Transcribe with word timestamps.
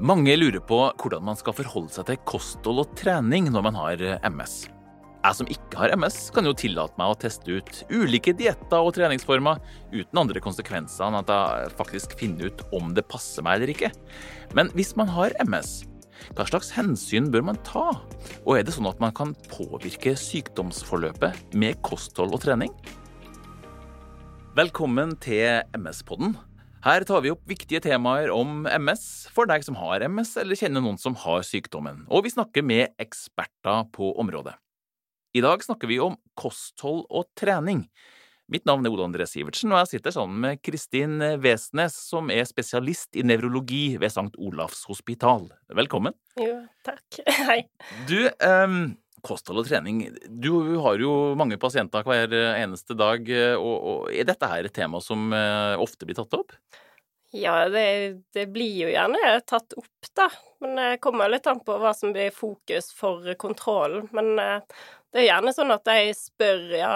Mange 0.00 0.32
lurer 0.32 0.62
på 0.64 0.78
hvordan 0.96 1.26
man 1.28 1.36
skal 1.36 1.52
forholde 1.52 1.92
seg 1.92 2.06
til 2.08 2.16
kosthold 2.24 2.78
og 2.80 2.92
trening 2.96 3.50
når 3.52 3.64
man 3.66 3.76
har 3.76 4.04
MS. 4.32 4.54
Jeg 5.20 5.36
som 5.36 5.50
ikke 5.52 5.76
har 5.76 5.92
MS, 5.92 6.16
kan 6.32 6.48
jo 6.48 6.54
tillate 6.56 6.96
meg 6.96 7.12
å 7.12 7.18
teste 7.20 7.58
ut 7.58 7.82
ulike 7.92 8.32
dietter 8.38 8.80
og 8.80 8.94
treningsformer 8.96 9.60
uten 9.92 10.22
andre 10.22 10.40
konsekvenser 10.40 11.04
enn 11.04 11.18
at 11.20 11.28
jeg 11.34 11.76
faktisk 11.76 12.16
finner 12.16 12.48
ut 12.48 12.64
om 12.72 12.94
det 12.96 13.04
passer 13.12 13.44
meg 13.44 13.58
eller 13.58 13.74
ikke. 13.74 13.92
Men 14.56 14.72
hvis 14.72 14.94
man 14.96 15.12
har 15.12 15.36
MS, 15.44 15.82
hva 16.32 16.48
slags 16.48 16.72
hensyn 16.72 17.28
bør 17.28 17.50
man 17.52 17.60
ta? 17.68 17.90
Og 18.46 18.56
er 18.56 18.64
det 18.64 18.72
sånn 18.72 18.88
at 18.88 19.04
man 19.04 19.12
kan 19.12 19.36
påvirke 19.52 20.16
sykdomsforløpet 20.16 21.52
med 21.60 21.76
kosthold 21.84 22.32
og 22.32 22.46
trening? 22.48 22.72
Velkommen 24.56 25.12
til 25.20 25.60
MS-podden. 25.76 26.40
Her 26.80 27.04
tar 27.04 27.20
vi 27.20 27.28
opp 27.28 27.42
viktige 27.44 27.82
temaer 27.84 28.30
om 28.32 28.62
MS 28.64 29.02
for 29.34 29.44
deg 29.50 29.60
som 29.66 29.76
har 29.76 30.00
MS 30.00 30.30
eller 30.40 30.56
kjenner 30.56 30.80
noen 30.80 30.96
som 30.96 31.12
har 31.26 31.42
sykdommen, 31.44 32.06
og 32.08 32.24
vi 32.24 32.32
snakker 32.32 32.64
med 32.64 32.94
eksperter 33.02 33.82
på 33.92 34.14
området. 34.22 34.54
I 35.36 35.42
dag 35.44 35.60
snakker 35.60 35.90
vi 35.90 35.98
om 36.00 36.16
kosthold 36.40 37.02
og 37.12 37.28
trening. 37.36 37.82
Mitt 38.48 38.64
navn 38.64 38.88
er 38.88 38.94
Ole 38.94 39.04
André 39.04 39.26
Sivertsen, 39.28 39.74
og 39.74 39.82
jeg 39.82 39.90
sitter 39.92 40.16
sammen 40.16 40.40
med 40.40 40.62
Kristin 40.64 41.20
Vesnes, 41.44 41.98
som 42.08 42.32
er 42.32 42.48
spesialist 42.48 43.12
i 43.12 43.26
nevrologi 43.28 43.98
ved 44.00 44.08
St. 44.08 44.32
Olavs 44.40 44.86
hospital. 44.88 45.50
Velkommen. 45.68 46.16
Jo, 46.40 46.62
takk. 46.88 47.20
Hei. 47.50 47.60
Du, 48.08 48.24
um, 48.40 48.96
kosthold 49.24 49.62
og 49.62 49.68
trening. 49.68 50.02
Du 50.28 50.52
har 50.84 51.00
jo 51.00 51.34
mange 51.38 51.58
pasienter 51.60 52.06
hver 52.06 52.34
eneste 52.56 52.96
dag, 52.98 53.26
og, 53.56 53.76
og 53.92 54.12
er 54.12 54.28
dette 54.28 54.50
her 54.50 54.68
et 54.68 54.76
tema 54.76 55.00
som 55.04 55.30
uh, 55.34 55.76
ofte 55.80 56.08
blir 56.08 56.18
tatt 56.18 56.36
opp? 56.38 56.56
Ja, 57.32 57.68
det, 57.68 58.22
det, 58.34 58.46
blir 58.50 58.86
jo 58.86 58.88
gjerne 58.90 59.36
tatt 59.46 59.76
opp, 59.78 60.08
da. 60.18 60.26
Men 60.60 60.74
det 60.76 60.88
kommer 61.04 61.30
litt 61.30 61.46
an 61.46 61.60
på 61.62 61.76
hva 61.78 61.92
som 61.94 62.10
blir 62.14 62.32
fokus 62.34 62.90
for 62.96 63.28
kontrollen. 63.38 64.08
Men 64.10 64.34
det 65.10 65.24
er 65.24 65.26
gjerne 65.26 65.52
sånn 65.54 65.72
at 65.74 65.88
de 65.88 66.12
spør 66.14 66.60
ja, 66.78 66.90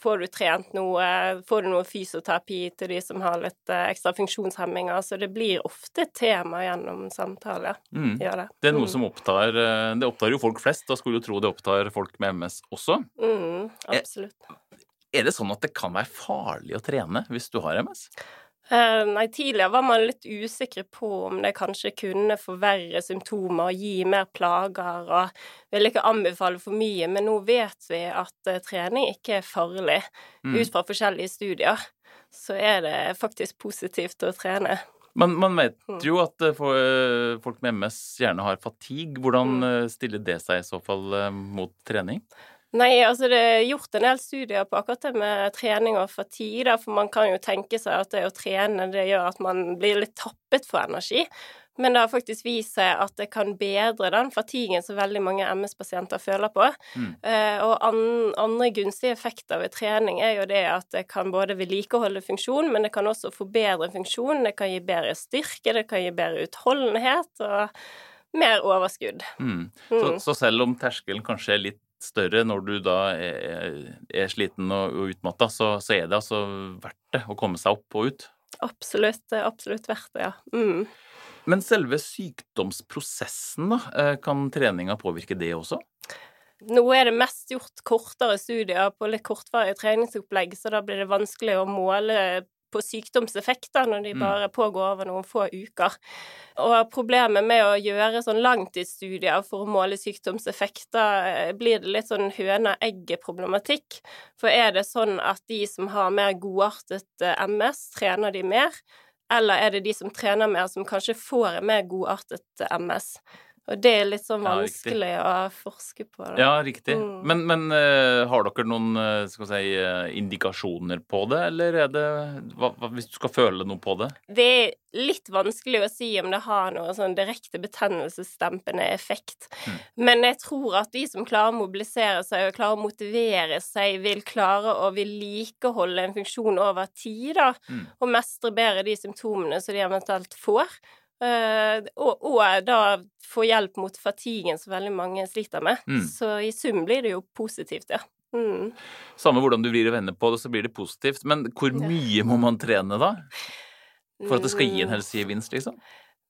får 0.00 0.22
du 0.22 0.26
trent 0.32 0.70
noe, 0.76 1.04
får 1.48 1.66
du 1.66 1.68
noe 1.74 1.84
fysioterapi 1.84 2.60
til 2.80 2.94
de 2.94 3.00
som 3.04 3.20
har 3.20 3.36
litt 3.42 3.72
eh, 3.72 3.90
ekstra 3.92 4.14
funksjonshemminger, 4.16 4.96
så 5.04 5.18
det 5.20 5.28
blir 5.34 5.60
ofte 5.68 6.06
et 6.06 6.14
tema 6.16 6.62
gjennom 6.64 7.08
samtaler. 7.12 7.76
Mm. 7.92 8.14
Ja, 8.22 8.32
det. 8.40 8.48
det. 8.56 8.70
er 8.70 8.76
noe 8.78 8.88
mm. 8.88 8.92
som 8.94 9.04
opptar 9.10 9.52
eh, 9.52 9.90
Det 10.00 10.08
opptar 10.08 10.32
jo 10.32 10.40
folk 10.40 10.62
flest, 10.62 10.86
da 10.88 10.96
skulle 10.96 11.20
du 11.20 11.28
tro 11.28 11.42
det 11.42 11.52
opptar 11.52 11.92
folk 11.92 12.16
med 12.22 12.40
MS 12.40 12.62
også. 12.72 13.02
Mm, 13.20 13.68
absolutt. 13.92 14.48
Er, 14.48 14.84
er 15.20 15.28
det 15.28 15.36
sånn 15.36 15.52
at 15.52 15.60
det 15.60 15.74
kan 15.76 15.92
være 15.98 16.08
farlig 16.08 16.78
å 16.78 16.84
trene 16.84 17.26
hvis 17.28 17.52
du 17.52 17.60
har 17.66 17.82
MS? 17.84 18.08
Uh, 18.70 19.02
nei, 19.02 19.24
tidligere 19.34 19.72
var 19.74 19.82
man 19.82 20.04
litt 20.06 20.26
usikre 20.30 20.84
på 20.86 21.08
om 21.26 21.40
det 21.42 21.50
kanskje 21.56 21.90
kunne 22.04 22.36
forverre 22.38 23.00
symptomer 23.02 23.72
og 23.72 23.80
gi 23.82 24.04
mer 24.06 24.28
plager, 24.30 25.10
og 25.10 25.74
ville 25.74 25.90
ikke 25.90 26.04
anbefale 26.06 26.62
for 26.62 26.76
mye, 26.78 27.08
men 27.10 27.26
nå 27.26 27.40
vet 27.48 27.88
vi 27.90 28.04
at 28.06 28.36
uh, 28.46 28.60
trening 28.62 29.08
ikke 29.10 29.40
er 29.40 29.48
farlig. 29.48 29.98
Mm. 30.46 30.54
Ut 30.60 30.70
fra 30.70 30.84
forskjellige 30.86 31.32
studier 31.32 31.82
så 32.30 32.54
er 32.54 32.78
det 32.86 32.94
faktisk 33.18 33.58
positivt 33.58 34.22
å 34.22 34.30
trene. 34.38 34.78
Men 35.18 35.34
man 35.42 35.58
vet 35.58 35.74
mm. 35.90 35.98
jo 36.06 36.20
at 36.22 36.38
uh, 36.46 37.42
folk 37.42 37.58
med 37.66 37.74
MS 37.74 37.98
gjerne 38.22 38.46
har 38.46 38.62
fatigue. 38.62 39.18
Hvordan 39.18 39.58
mm. 39.58 39.90
stiller 39.90 40.22
det 40.22 40.38
seg 40.44 40.62
i 40.62 40.68
så 40.70 40.78
fall 40.78 41.10
mot 41.34 41.74
trening? 41.82 42.22
Nei, 42.78 43.00
altså 43.02 43.26
det 43.30 43.38
er 43.38 43.64
gjort 43.66 43.96
en 43.98 44.04
del 44.06 44.20
studier 44.22 44.66
på 44.68 44.78
akkurat 44.78 45.08
det 45.08 45.18
med 45.18 45.54
trening 45.56 45.96
og 45.98 46.10
fatigue, 46.12 46.76
for 46.78 46.94
man 46.94 47.08
kan 47.10 47.32
jo 47.32 47.40
tenke 47.42 47.80
seg 47.82 48.04
at 48.04 48.12
det 48.14 48.28
å 48.28 48.34
trene 48.34 48.86
det 48.92 49.08
gjør 49.08 49.26
at 49.32 49.40
man 49.42 49.74
blir 49.80 49.98
litt 50.04 50.14
tappet 50.18 50.68
for 50.68 50.84
energi. 50.84 51.24
Men 51.80 51.96
det 51.96 52.02
har 52.02 52.10
faktisk 52.12 52.44
vist 52.44 52.76
seg 52.76 52.98
at 53.00 53.14
det 53.16 53.30
kan 53.32 53.54
bedre 53.58 54.10
den 54.12 54.30
fatiguen 54.34 54.84
som 54.84 54.98
veldig 54.98 55.22
mange 55.24 55.46
MS-pasienter 55.48 56.20
føler 56.20 56.52
på. 56.52 56.66
Mm. 56.94 57.10
Eh, 57.24 57.58
og 57.64 57.74
an, 57.86 58.00
andre 58.42 58.68
gunstige 58.76 59.14
effekter 59.16 59.62
ved 59.62 59.72
trening 59.74 60.20
er 60.22 60.36
jo 60.36 60.46
det 60.50 60.62
at 60.68 60.90
det 60.94 61.06
kan 61.10 61.32
både 61.32 61.56
vedlikeholde 61.58 62.22
funksjon, 62.26 62.70
men 62.74 62.86
det 62.86 62.92
kan 62.94 63.08
også 63.08 63.32
forbedre 63.34 63.90
funksjon. 63.94 64.44
Det 64.46 64.54
kan 64.60 64.70
gi 64.70 64.82
bedre 64.84 65.16
styrke, 65.18 65.74
det 65.78 65.86
kan 65.90 66.04
gi 66.04 66.12
bedre 66.14 66.46
utholdenhet 66.46 67.46
og 67.48 67.80
mer 68.38 68.66
overskudd. 68.66 69.24
Mm. 69.40 69.70
Så, 69.88 70.02
mm. 70.04 70.18
så 70.22 70.36
selv 70.38 70.68
om 70.68 70.76
terskelen 70.78 71.24
kanskje 71.26 71.56
er 71.56 71.64
litt 71.70 71.80
større 72.04 72.42
når 72.46 72.64
du 72.66 72.74
da 72.84 72.98
er, 73.14 73.78
er 74.08 74.32
sliten 74.32 74.70
og, 74.74 74.96
og 74.96 75.14
utmatta, 75.14 75.50
så, 75.52 75.72
så, 75.84 75.96
er 75.96 76.10
det 76.10 76.18
altså 76.20 76.42
verdt 76.82 77.00
det 77.14 77.24
å 77.28 77.36
komme 77.38 77.60
seg 77.60 77.78
opp 77.78 77.98
og 77.98 78.10
ut? 78.10 78.26
Absolutt. 78.64 79.22
Det 79.30 79.38
er 79.40 79.48
absolutt 79.48 79.88
verdt 79.88 80.10
det, 80.16 80.28
ja. 80.28 80.32
Mm. 80.54 80.84
Men 81.50 81.62
selve 81.64 81.98
sykdomsprosessen, 82.02 83.70
da, 83.72 83.80
eh, 83.96 84.14
kan 84.22 84.48
treninga 84.52 84.98
påvirke 85.00 85.38
det 85.38 85.54
også? 85.56 85.80
Nå 86.68 86.82
er 86.92 87.08
det 87.08 87.16
mest 87.16 87.48
gjort 87.54 87.80
kortere 87.88 88.36
studier 88.40 88.90
på 88.92 89.08
litt 89.08 89.24
kortvarige 89.24 89.78
treningsopplegg, 89.80 90.52
så 90.58 90.72
da 90.74 90.82
blir 90.84 91.00
det 91.00 91.08
vanskelig 91.08 91.56
å 91.56 91.68
måle 91.68 92.16
på 92.72 92.82
sykdomseffekter 92.84 93.88
når 93.90 94.04
de 94.06 94.14
mm. 94.14 94.22
bare 94.22 94.48
pågår 94.52 94.94
over 94.94 95.10
noen 95.10 95.26
få 95.26 95.46
uker. 95.52 95.96
Og 96.60 96.76
problemet 96.92 97.46
med 97.46 97.64
å 97.64 97.76
gjøre 97.80 98.22
sånn 98.24 98.42
langtidsstudier 98.44 99.44
for 99.46 99.64
å 99.64 99.70
måle 99.70 99.98
sykdomseffekter, 100.00 101.28
eh, 101.30 101.52
blir 101.58 101.82
det 101.82 101.94
litt 101.96 102.10
sånn 102.10 102.30
høna-egget-problematikk. 102.36 104.00
For 104.40 104.52
er 104.52 104.74
det 104.76 104.86
sånn 104.88 105.18
at 105.20 105.42
de 105.50 105.62
som 105.70 105.90
har 105.94 106.10
mer 106.14 106.34
godartet 106.40 107.24
eh, 107.24 107.36
MS, 107.46 107.86
trener 107.98 108.34
de 108.34 108.44
mer? 108.46 108.82
Eller 109.30 109.62
er 109.62 109.76
det 109.76 109.84
de 109.86 109.94
som 109.94 110.10
trener 110.10 110.50
mer, 110.50 110.66
som 110.70 110.86
kanskje 110.86 111.14
får 111.18 111.60
mer 111.66 111.86
godartet 111.90 112.64
eh, 112.66 112.78
MS? 112.78 113.14
Og 113.70 113.78
det 113.78 113.90
er 114.00 114.08
litt 114.08 114.26
sånn 114.26 114.42
vanskelig 114.42 115.12
ja, 115.12 115.22
å 115.46 115.50
forske 115.54 116.06
på. 116.08 116.24
Da. 116.24 116.34
Ja, 116.40 116.50
riktig. 116.66 116.96
Mm. 116.98 117.20
Men, 117.30 117.44
men 117.46 117.66
uh, 117.70 118.26
har 118.30 118.46
dere 118.48 118.66
noen 118.66 118.98
uh, 118.98 119.28
skal 119.30 119.46
si, 119.52 119.60
uh, 119.78 120.10
indikasjoner 120.18 121.04
på 121.06 121.22
det, 121.30 121.40
eller 121.52 121.78
er 121.84 121.92
det 121.94 122.06
hva, 122.58 122.72
hva, 122.74 122.90
Hvis 122.96 123.10
du 123.12 123.18
skal 123.20 123.34
føle 123.34 123.66
noe 123.68 123.78
på 123.82 123.94
det? 124.00 124.10
Det 124.26 124.48
er 124.50 124.74
litt 124.98 125.30
vanskelig 125.30 125.84
å 125.84 125.90
si 125.92 126.08
om 126.18 126.32
det 126.32 126.42
har 126.48 126.74
noe 126.74 126.90
sånn 126.96 127.14
direkte 127.14 127.60
betennelsesdempende 127.62 128.88
effekt. 128.90 129.46
Mm. 129.62 129.76
Men 130.08 130.26
jeg 130.26 130.40
tror 130.42 130.80
at 130.82 130.90
de 130.96 131.04
som 131.06 131.26
klarer 131.28 131.54
å 131.54 131.60
mobilisere 131.60 132.24
seg 132.26 132.48
og 132.48 132.56
klarer 132.58 132.74
å 132.74 132.84
motivere 132.88 133.60
seg, 133.62 134.00
vil 134.02 134.24
klare 134.26 134.74
å 134.82 134.90
vedlikeholde 134.96 136.08
en 136.08 136.16
funksjon 136.18 136.58
over 136.58 136.90
tid, 136.90 137.36
da, 137.38 137.52
mm. 137.70 137.84
og 138.02 138.12
mestre 138.18 138.50
bedre 138.56 138.82
de 138.88 138.98
symptomene 138.98 139.62
som 139.62 139.78
de 139.78 139.86
eventuelt 139.86 140.34
får. 140.42 140.80
Uh, 141.20 141.84
og, 142.00 142.22
og, 142.24 142.40
da 142.64 143.00
få 143.30 143.44
hjelp 143.44 143.76
mot 143.78 143.96
fatiguen 144.00 144.58
som 144.58 144.72
veldig 144.72 144.92
mange 144.94 145.26
sliter 145.30 145.62
med. 145.64 145.82
Mm. 145.86 146.02
Så 146.08 146.32
i 146.46 146.50
sum 146.54 146.84
blir 146.88 147.04
det 147.04 147.14
jo 147.14 147.22
positivt, 147.36 147.92
ja. 147.92 148.00
Mm. 148.34 148.70
Samme 149.18 149.42
hvordan 149.42 149.62
du 149.62 149.70
vrir 149.72 149.90
og 149.90 149.96
vender 149.96 150.14
på 150.16 150.30
det, 150.32 150.40
så 150.42 150.50
blir 150.52 150.66
det 150.66 150.74
positivt. 150.74 151.24
Men 151.28 151.48
hvor 151.54 151.74
mye 151.74 152.24
må 152.26 152.38
man 152.40 152.58
trene 152.62 152.98
da? 153.00 153.14
For 154.26 154.36
at 154.36 154.44
det 154.44 154.52
skal 154.52 154.68
gi 154.68 154.82
en 154.82 154.90
mm. 154.90 154.94
helsegevinst, 154.96 155.54
liksom? 155.56 155.76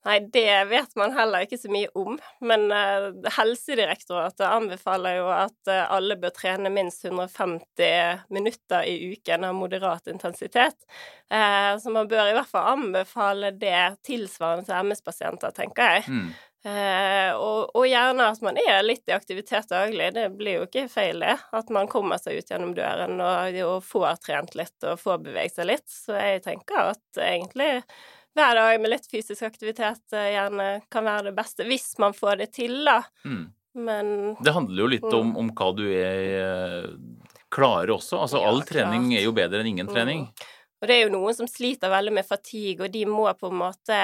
Nei, 0.05 0.21
det 0.33 0.65
vet 0.65 0.95
man 0.97 1.13
heller 1.13 1.45
ikke 1.45 1.59
så 1.61 1.69
mye 1.73 1.89
om. 1.99 2.17
Men 2.41 2.71
uh, 2.73 3.11
Helsedirektoratet 3.37 4.47
anbefaler 4.49 5.19
jo 5.19 5.27
at 5.35 5.69
uh, 5.69 5.93
alle 5.93 6.17
bør 6.21 6.33
trene 6.39 6.73
minst 6.73 7.05
150 7.05 8.23
minutter 8.33 8.87
i 8.89 9.13
uken 9.13 9.45
av 9.51 9.59
moderat 9.59 10.09
intensitet. 10.09 10.79
Uh, 11.29 11.77
så 11.83 11.93
man 11.93 12.09
bør 12.09 12.31
i 12.31 12.37
hvert 12.39 12.49
fall 12.49 12.79
anbefale 12.79 13.53
det 13.61 14.01
tilsvarende 14.09 14.71
til 14.71 14.89
MS-pasienter, 14.89 15.53
tenker 15.57 15.99
jeg. 15.99 16.07
Mm. 16.09 16.31
Og, 16.61 17.71
og, 17.73 17.87
gjerne 17.89 18.27
at 18.35 18.43
man 18.45 18.59
er 18.61 18.83
litt 18.85 19.09
i 19.09 19.15
aktivitet 19.17 19.71
daglig. 19.71 20.11
Det 20.13 20.27
blir 20.37 20.59
jo 20.59 20.67
ikke 20.67 20.91
feil, 20.93 21.23
det. 21.25 21.39
At 21.57 21.73
man 21.73 21.89
kommer 21.89 22.21
seg 22.21 22.37
ut 22.37 22.53
gjennom 22.53 22.75
døren 22.77 23.17
og, 23.17 23.57
og 23.65 23.87
får 23.89 24.21
trent 24.27 24.53
litt 24.61 24.85
og 24.85 25.01
får 25.01 25.23
beveget 25.25 25.57
seg 25.57 25.71
litt. 25.71 25.87
Så 25.89 26.19
jeg 26.21 26.43
tenker 26.45 26.91
at 26.91 27.23
egentlig 27.25 27.71
hver 28.35 28.55
dag 28.55 28.81
med 28.83 28.93
litt 28.93 29.09
fysisk 29.11 29.43
aktivitet 29.47 30.15
eh, 30.15 30.33
gjerne 30.35 30.69
kan 30.93 31.07
være 31.07 31.31
det 31.31 31.37
beste, 31.39 31.67
hvis 31.69 31.93
man 32.03 32.15
får 32.17 32.43
det 32.45 32.53
til, 32.59 32.77
da. 32.87 33.01
Mm. 33.25 33.49
Men 33.81 34.15
Det 34.43 34.55
handler 34.55 34.83
jo 34.83 34.89
litt 34.91 35.07
mm. 35.07 35.19
om, 35.19 35.35
om 35.39 35.51
hva 35.55 35.69
du 35.79 35.85
er 35.91 36.23
eh, 36.39 36.89
klarer 37.51 37.95
også. 37.95 38.19
Altså, 38.23 38.41
ja, 38.41 38.51
all 38.51 38.63
trening 38.67 39.13
er 39.15 39.25
jo 39.27 39.35
bedre 39.37 39.63
enn 39.63 39.73
ingen 39.73 39.91
trening. 39.91 40.27
Mm. 40.31 40.49
Og 40.81 40.89
det 40.89 40.95
er 40.97 41.03
jo 41.05 41.13
noen 41.13 41.37
som 41.37 41.49
sliter 41.49 41.93
veldig 41.93 42.13
med 42.17 42.25
fatigue, 42.25 42.87
og 42.87 42.93
de 42.95 43.03
må 43.09 43.27
på 43.37 43.51
en 43.51 43.59
måte 43.61 43.99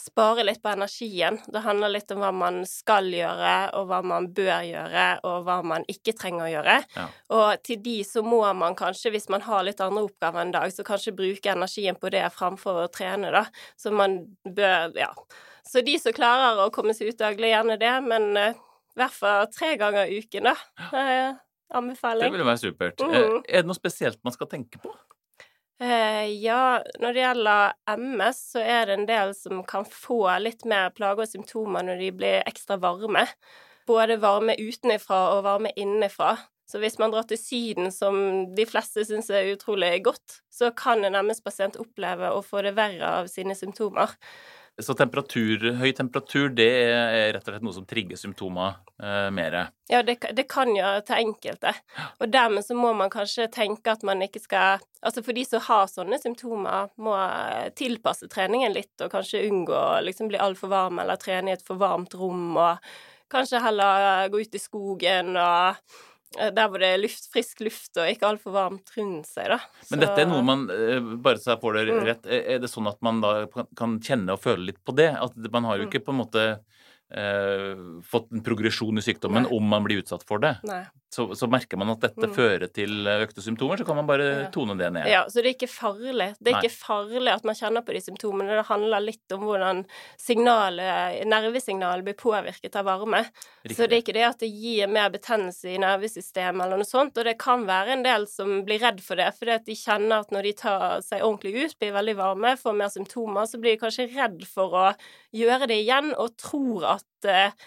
spare 0.00 0.46
litt 0.48 0.62
på 0.64 0.72
energien. 0.72 1.36
Det 1.52 1.60
handler 1.64 1.92
litt 1.92 2.12
om 2.14 2.22
hva 2.24 2.30
man 2.32 2.62
skal 2.68 3.10
gjøre, 3.12 3.56
og 3.76 3.90
hva 3.90 4.00
man 4.00 4.30
bør 4.36 4.64
gjøre, 4.64 5.06
og 5.28 5.44
hva 5.44 5.58
man 5.74 5.84
ikke 5.92 6.16
trenger 6.16 6.46
å 6.46 6.52
gjøre. 6.54 6.76
Ja. 6.96 7.06
Og 7.36 7.66
til 7.68 7.82
de 7.84 7.98
så 8.08 8.24
må 8.24 8.40
man 8.56 8.78
kanskje, 8.78 9.12
hvis 9.12 9.28
man 9.32 9.44
har 9.44 9.66
litt 9.66 9.82
andre 9.84 10.06
oppgaver 10.08 10.40
en 10.40 10.54
dag, 10.56 10.72
så 10.72 10.86
kanskje 10.88 11.16
bruke 11.16 11.52
energien 11.52 11.98
på 12.00 12.12
det 12.14 12.24
framfor 12.32 12.86
å 12.86 12.92
trene, 12.92 13.32
da. 13.34 13.44
Så 13.76 13.92
man 13.92 14.22
bør 14.44 14.96
Ja. 14.96 15.12
Så 15.66 15.82
de 15.82 15.96
som 15.98 16.14
klarer 16.14 16.60
å 16.62 16.70
komme 16.70 16.94
seg 16.94 17.10
ut 17.10 17.18
daglig, 17.18 17.50
gjerne 17.50 17.74
det, 17.80 17.90
men 18.06 18.28
uh, 18.38 18.54
i 18.94 19.00
hvert 19.00 19.16
fall 19.16 19.48
tre 19.50 19.72
ganger 19.80 20.06
i 20.06 20.20
uken, 20.22 20.46
da. 20.46 20.54
Anbefaling. 21.74 22.22
Det 22.22 22.36
ville 22.36 22.46
være 22.46 22.62
supert. 22.62 23.02
Mm. 23.02 23.40
Er 23.42 23.64
det 23.64 23.66
noe 23.66 23.76
spesielt 23.76 24.20
man 24.24 24.32
skal 24.32 24.48
tenke 24.48 24.78
på? 24.78 24.94
Eh, 25.80 26.24
ja, 26.40 26.80
når 27.00 27.12
det 27.12 27.20
gjelder 27.20 27.72
MS, 28.00 28.38
så 28.54 28.62
er 28.64 28.86
det 28.88 28.94
en 28.96 29.08
del 29.08 29.32
som 29.36 29.60
kan 29.68 29.84
få 29.84 30.22
litt 30.40 30.64
mer 30.64 30.88
plager 30.96 31.26
og 31.26 31.28
symptomer 31.28 31.84
når 31.84 32.00
de 32.00 32.10
blir 32.16 32.44
ekstra 32.48 32.78
varme. 32.80 33.26
Både 33.86 34.16
varme 34.22 34.56
utenifra 34.56 35.18
og 35.34 35.44
varme 35.44 35.72
innenfra. 35.76 36.34
Så 36.66 36.80
hvis 36.82 36.96
man 36.98 37.12
drar 37.12 37.28
til 37.28 37.38
Syden, 37.38 37.92
som 37.94 38.16
de 38.56 38.64
fleste 38.66 39.04
syns 39.06 39.28
er 39.30 39.52
utrolig 39.52 40.00
godt, 40.08 40.40
så 40.50 40.72
kan 40.74 41.04
en 41.06 41.14
MS-pasient 41.20 41.76
oppleve 41.78 42.32
å 42.34 42.40
få 42.42 42.64
det 42.66 42.74
verre 42.74 43.12
av 43.20 43.28
sine 43.30 43.54
symptomer. 43.54 44.16
Så 44.82 44.92
temperatur, 44.92 45.62
høy 45.80 45.88
temperatur 45.96 46.50
det 46.52 46.66
er 46.68 47.30
rett 47.32 47.46
og 47.46 47.54
slett 47.54 47.64
noe 47.64 47.72
som 47.72 47.86
trigger 47.88 48.18
symptomer 48.20 48.74
eh, 49.00 49.28
mer? 49.32 49.54
Ja, 49.88 50.02
det, 50.04 50.18
det, 50.36 50.44
kan 50.52 50.68
gjøre 50.76 51.00
til 51.08 51.22
enkelte. 51.22 51.72
Og 52.20 52.28
dermed 52.28 52.66
så 52.66 52.76
må 52.76 52.90
man 52.98 53.08
kanskje 53.12 53.48
tenke 53.52 53.94
at 53.94 54.04
man 54.04 54.20
ikke 54.26 54.42
skal 54.44 54.84
Altså 55.06 55.22
for 55.22 55.36
de 55.36 55.44
som 55.46 55.62
har 55.62 55.84
sånne 55.86 56.16
symptomer, 56.18 56.88
må 56.98 57.14
tilpasse 57.78 58.26
treningen 58.32 58.72
litt 58.74 59.04
og 59.04 59.12
kanskje 59.12 59.44
unngå 59.46 59.76
å 59.76 60.00
liksom 60.02 60.32
bli 60.32 60.40
altfor 60.42 60.72
varm 60.72 60.98
eller 60.98 61.20
trene 61.20 61.52
i 61.52 61.54
et 61.54 61.62
for 61.62 61.78
varmt 61.78 62.16
rom, 62.18 62.56
og 62.58 62.82
kanskje 63.30 63.60
heller 63.62 64.26
gå 64.32 64.40
ut 64.42 64.58
i 64.58 64.62
skogen 64.62 65.36
og 65.38 65.78
der 66.34 66.68
hvor 66.68 66.82
det 66.82 66.88
er 66.92 67.00
luft, 67.00 67.28
frisk 67.32 67.62
luft 67.64 67.96
og 68.00 68.10
ikke 68.10 68.28
altfor 68.28 68.54
varmt 68.56 68.90
rundt 68.96 69.28
seg, 69.28 69.50
da. 69.54 69.60
Så... 69.80 69.92
Men 69.94 70.02
dette 70.02 70.24
er 70.24 70.30
noe 70.30 70.44
man, 70.44 70.66
eh, 70.72 71.12
bare 71.22 71.40
så 71.40 71.54
jeg 71.54 71.62
får 71.62 71.78
det 71.78 71.84
mm. 71.88 72.00
rett, 72.10 72.28
er 72.38 72.60
det 72.62 72.70
sånn 72.72 72.90
at 72.90 72.98
man 73.06 73.22
da 73.24 73.32
kan 73.78 73.98
kjenne 74.02 74.36
og 74.36 74.42
føle 74.42 74.72
litt 74.72 74.82
på 74.84 74.96
det? 74.98 75.12
At 75.14 75.38
man 75.54 75.68
har 75.68 75.80
jo 75.80 75.86
mm. 75.86 75.90
ikke 75.90 76.04
på 76.06 76.14
en 76.14 76.20
måte 76.20 76.46
eh, 76.50 77.72
fått 78.06 78.32
en 78.34 78.44
progresjon 78.46 79.00
i 79.00 79.04
sykdommen 79.06 79.46
Nei. 79.46 79.54
om 79.56 79.72
man 79.76 79.86
blir 79.86 80.02
utsatt 80.02 80.26
for 80.28 80.42
det. 80.42 80.56
Så, 81.16 81.24
så, 81.38 81.46
merker 81.48 81.80
man 81.80 81.94
at 81.94 82.02
dette 82.02 82.28
mm. 82.28 82.32
fører 82.36 82.68
til 82.68 83.06
økte 83.08 83.40
symptomer, 83.40 83.80
så 83.80 83.86
kan 83.88 83.96
man 83.96 84.08
bare 84.08 84.24
ja. 84.26 84.48
tone 84.52 84.74
det 84.76 84.90
ned. 84.92 85.08
Ja, 85.08 85.22
så 85.32 85.40
det 85.40 85.48
er 85.48 85.54
ikke 85.54 85.70
farlig. 85.72 86.26
Det 86.36 86.50
er 86.50 86.58
Nei. 86.58 86.64
ikke 86.66 86.76
farlig 86.76 87.32
at 87.32 87.46
man 87.48 87.56
kjenner 87.56 87.84
på 87.86 87.94
de 87.96 88.02
symptomene. 88.04 88.58
Det 88.58 88.66
handler 88.68 89.04
litt 89.04 89.34
om 89.36 89.46
hvordan 89.48 89.80
signalet, 90.20 91.22
nervesignalet 91.30 92.04
blir 92.04 92.18
påvirket 92.20 92.76
av 92.76 92.88
varme. 92.90 93.22
Riktig. 93.62 93.78
Så 93.78 93.88
det 93.88 93.96
er 93.96 94.04
ikke 94.04 94.16
det 94.18 94.26
at 94.28 94.44
det 94.44 94.50
gir 94.52 94.92
mer 94.92 95.08
betennelse 95.14 95.72
i 95.72 95.78
nervesystemet 95.80 96.66
eller 96.66 96.82
noe 96.82 96.90
sånt. 96.90 97.16
Og 97.16 97.28
det 97.30 97.36
kan 97.40 97.64
være 97.68 97.96
en 97.96 98.04
del 98.04 98.28
som 98.30 98.58
blir 98.68 98.84
redd 98.84 99.00
for 99.04 99.16
det, 99.22 99.30
fordi 99.38 99.56
at 99.56 99.66
de 99.70 99.78
kjenner 99.78 100.20
at 100.20 100.36
når 100.36 100.50
de 100.50 100.54
tar 100.60 101.00
seg 101.06 101.24
ordentlig 101.24 101.56
ut, 101.64 101.78
blir 101.80 101.96
veldig 101.96 102.18
varme, 102.20 102.54
får 102.60 102.78
mer 102.82 102.92
symptomer, 102.92 103.48
så 103.48 103.62
blir 103.62 103.78
de 103.78 103.82
kanskje 103.86 104.10
redd 104.12 104.44
for 104.50 104.76
å 104.76 104.86
gjøre 105.36 105.72
det 105.72 105.80
igjen, 105.86 106.12
og 106.20 106.36
tror 106.40 106.86
at 106.98 107.32
eh, 107.32 107.66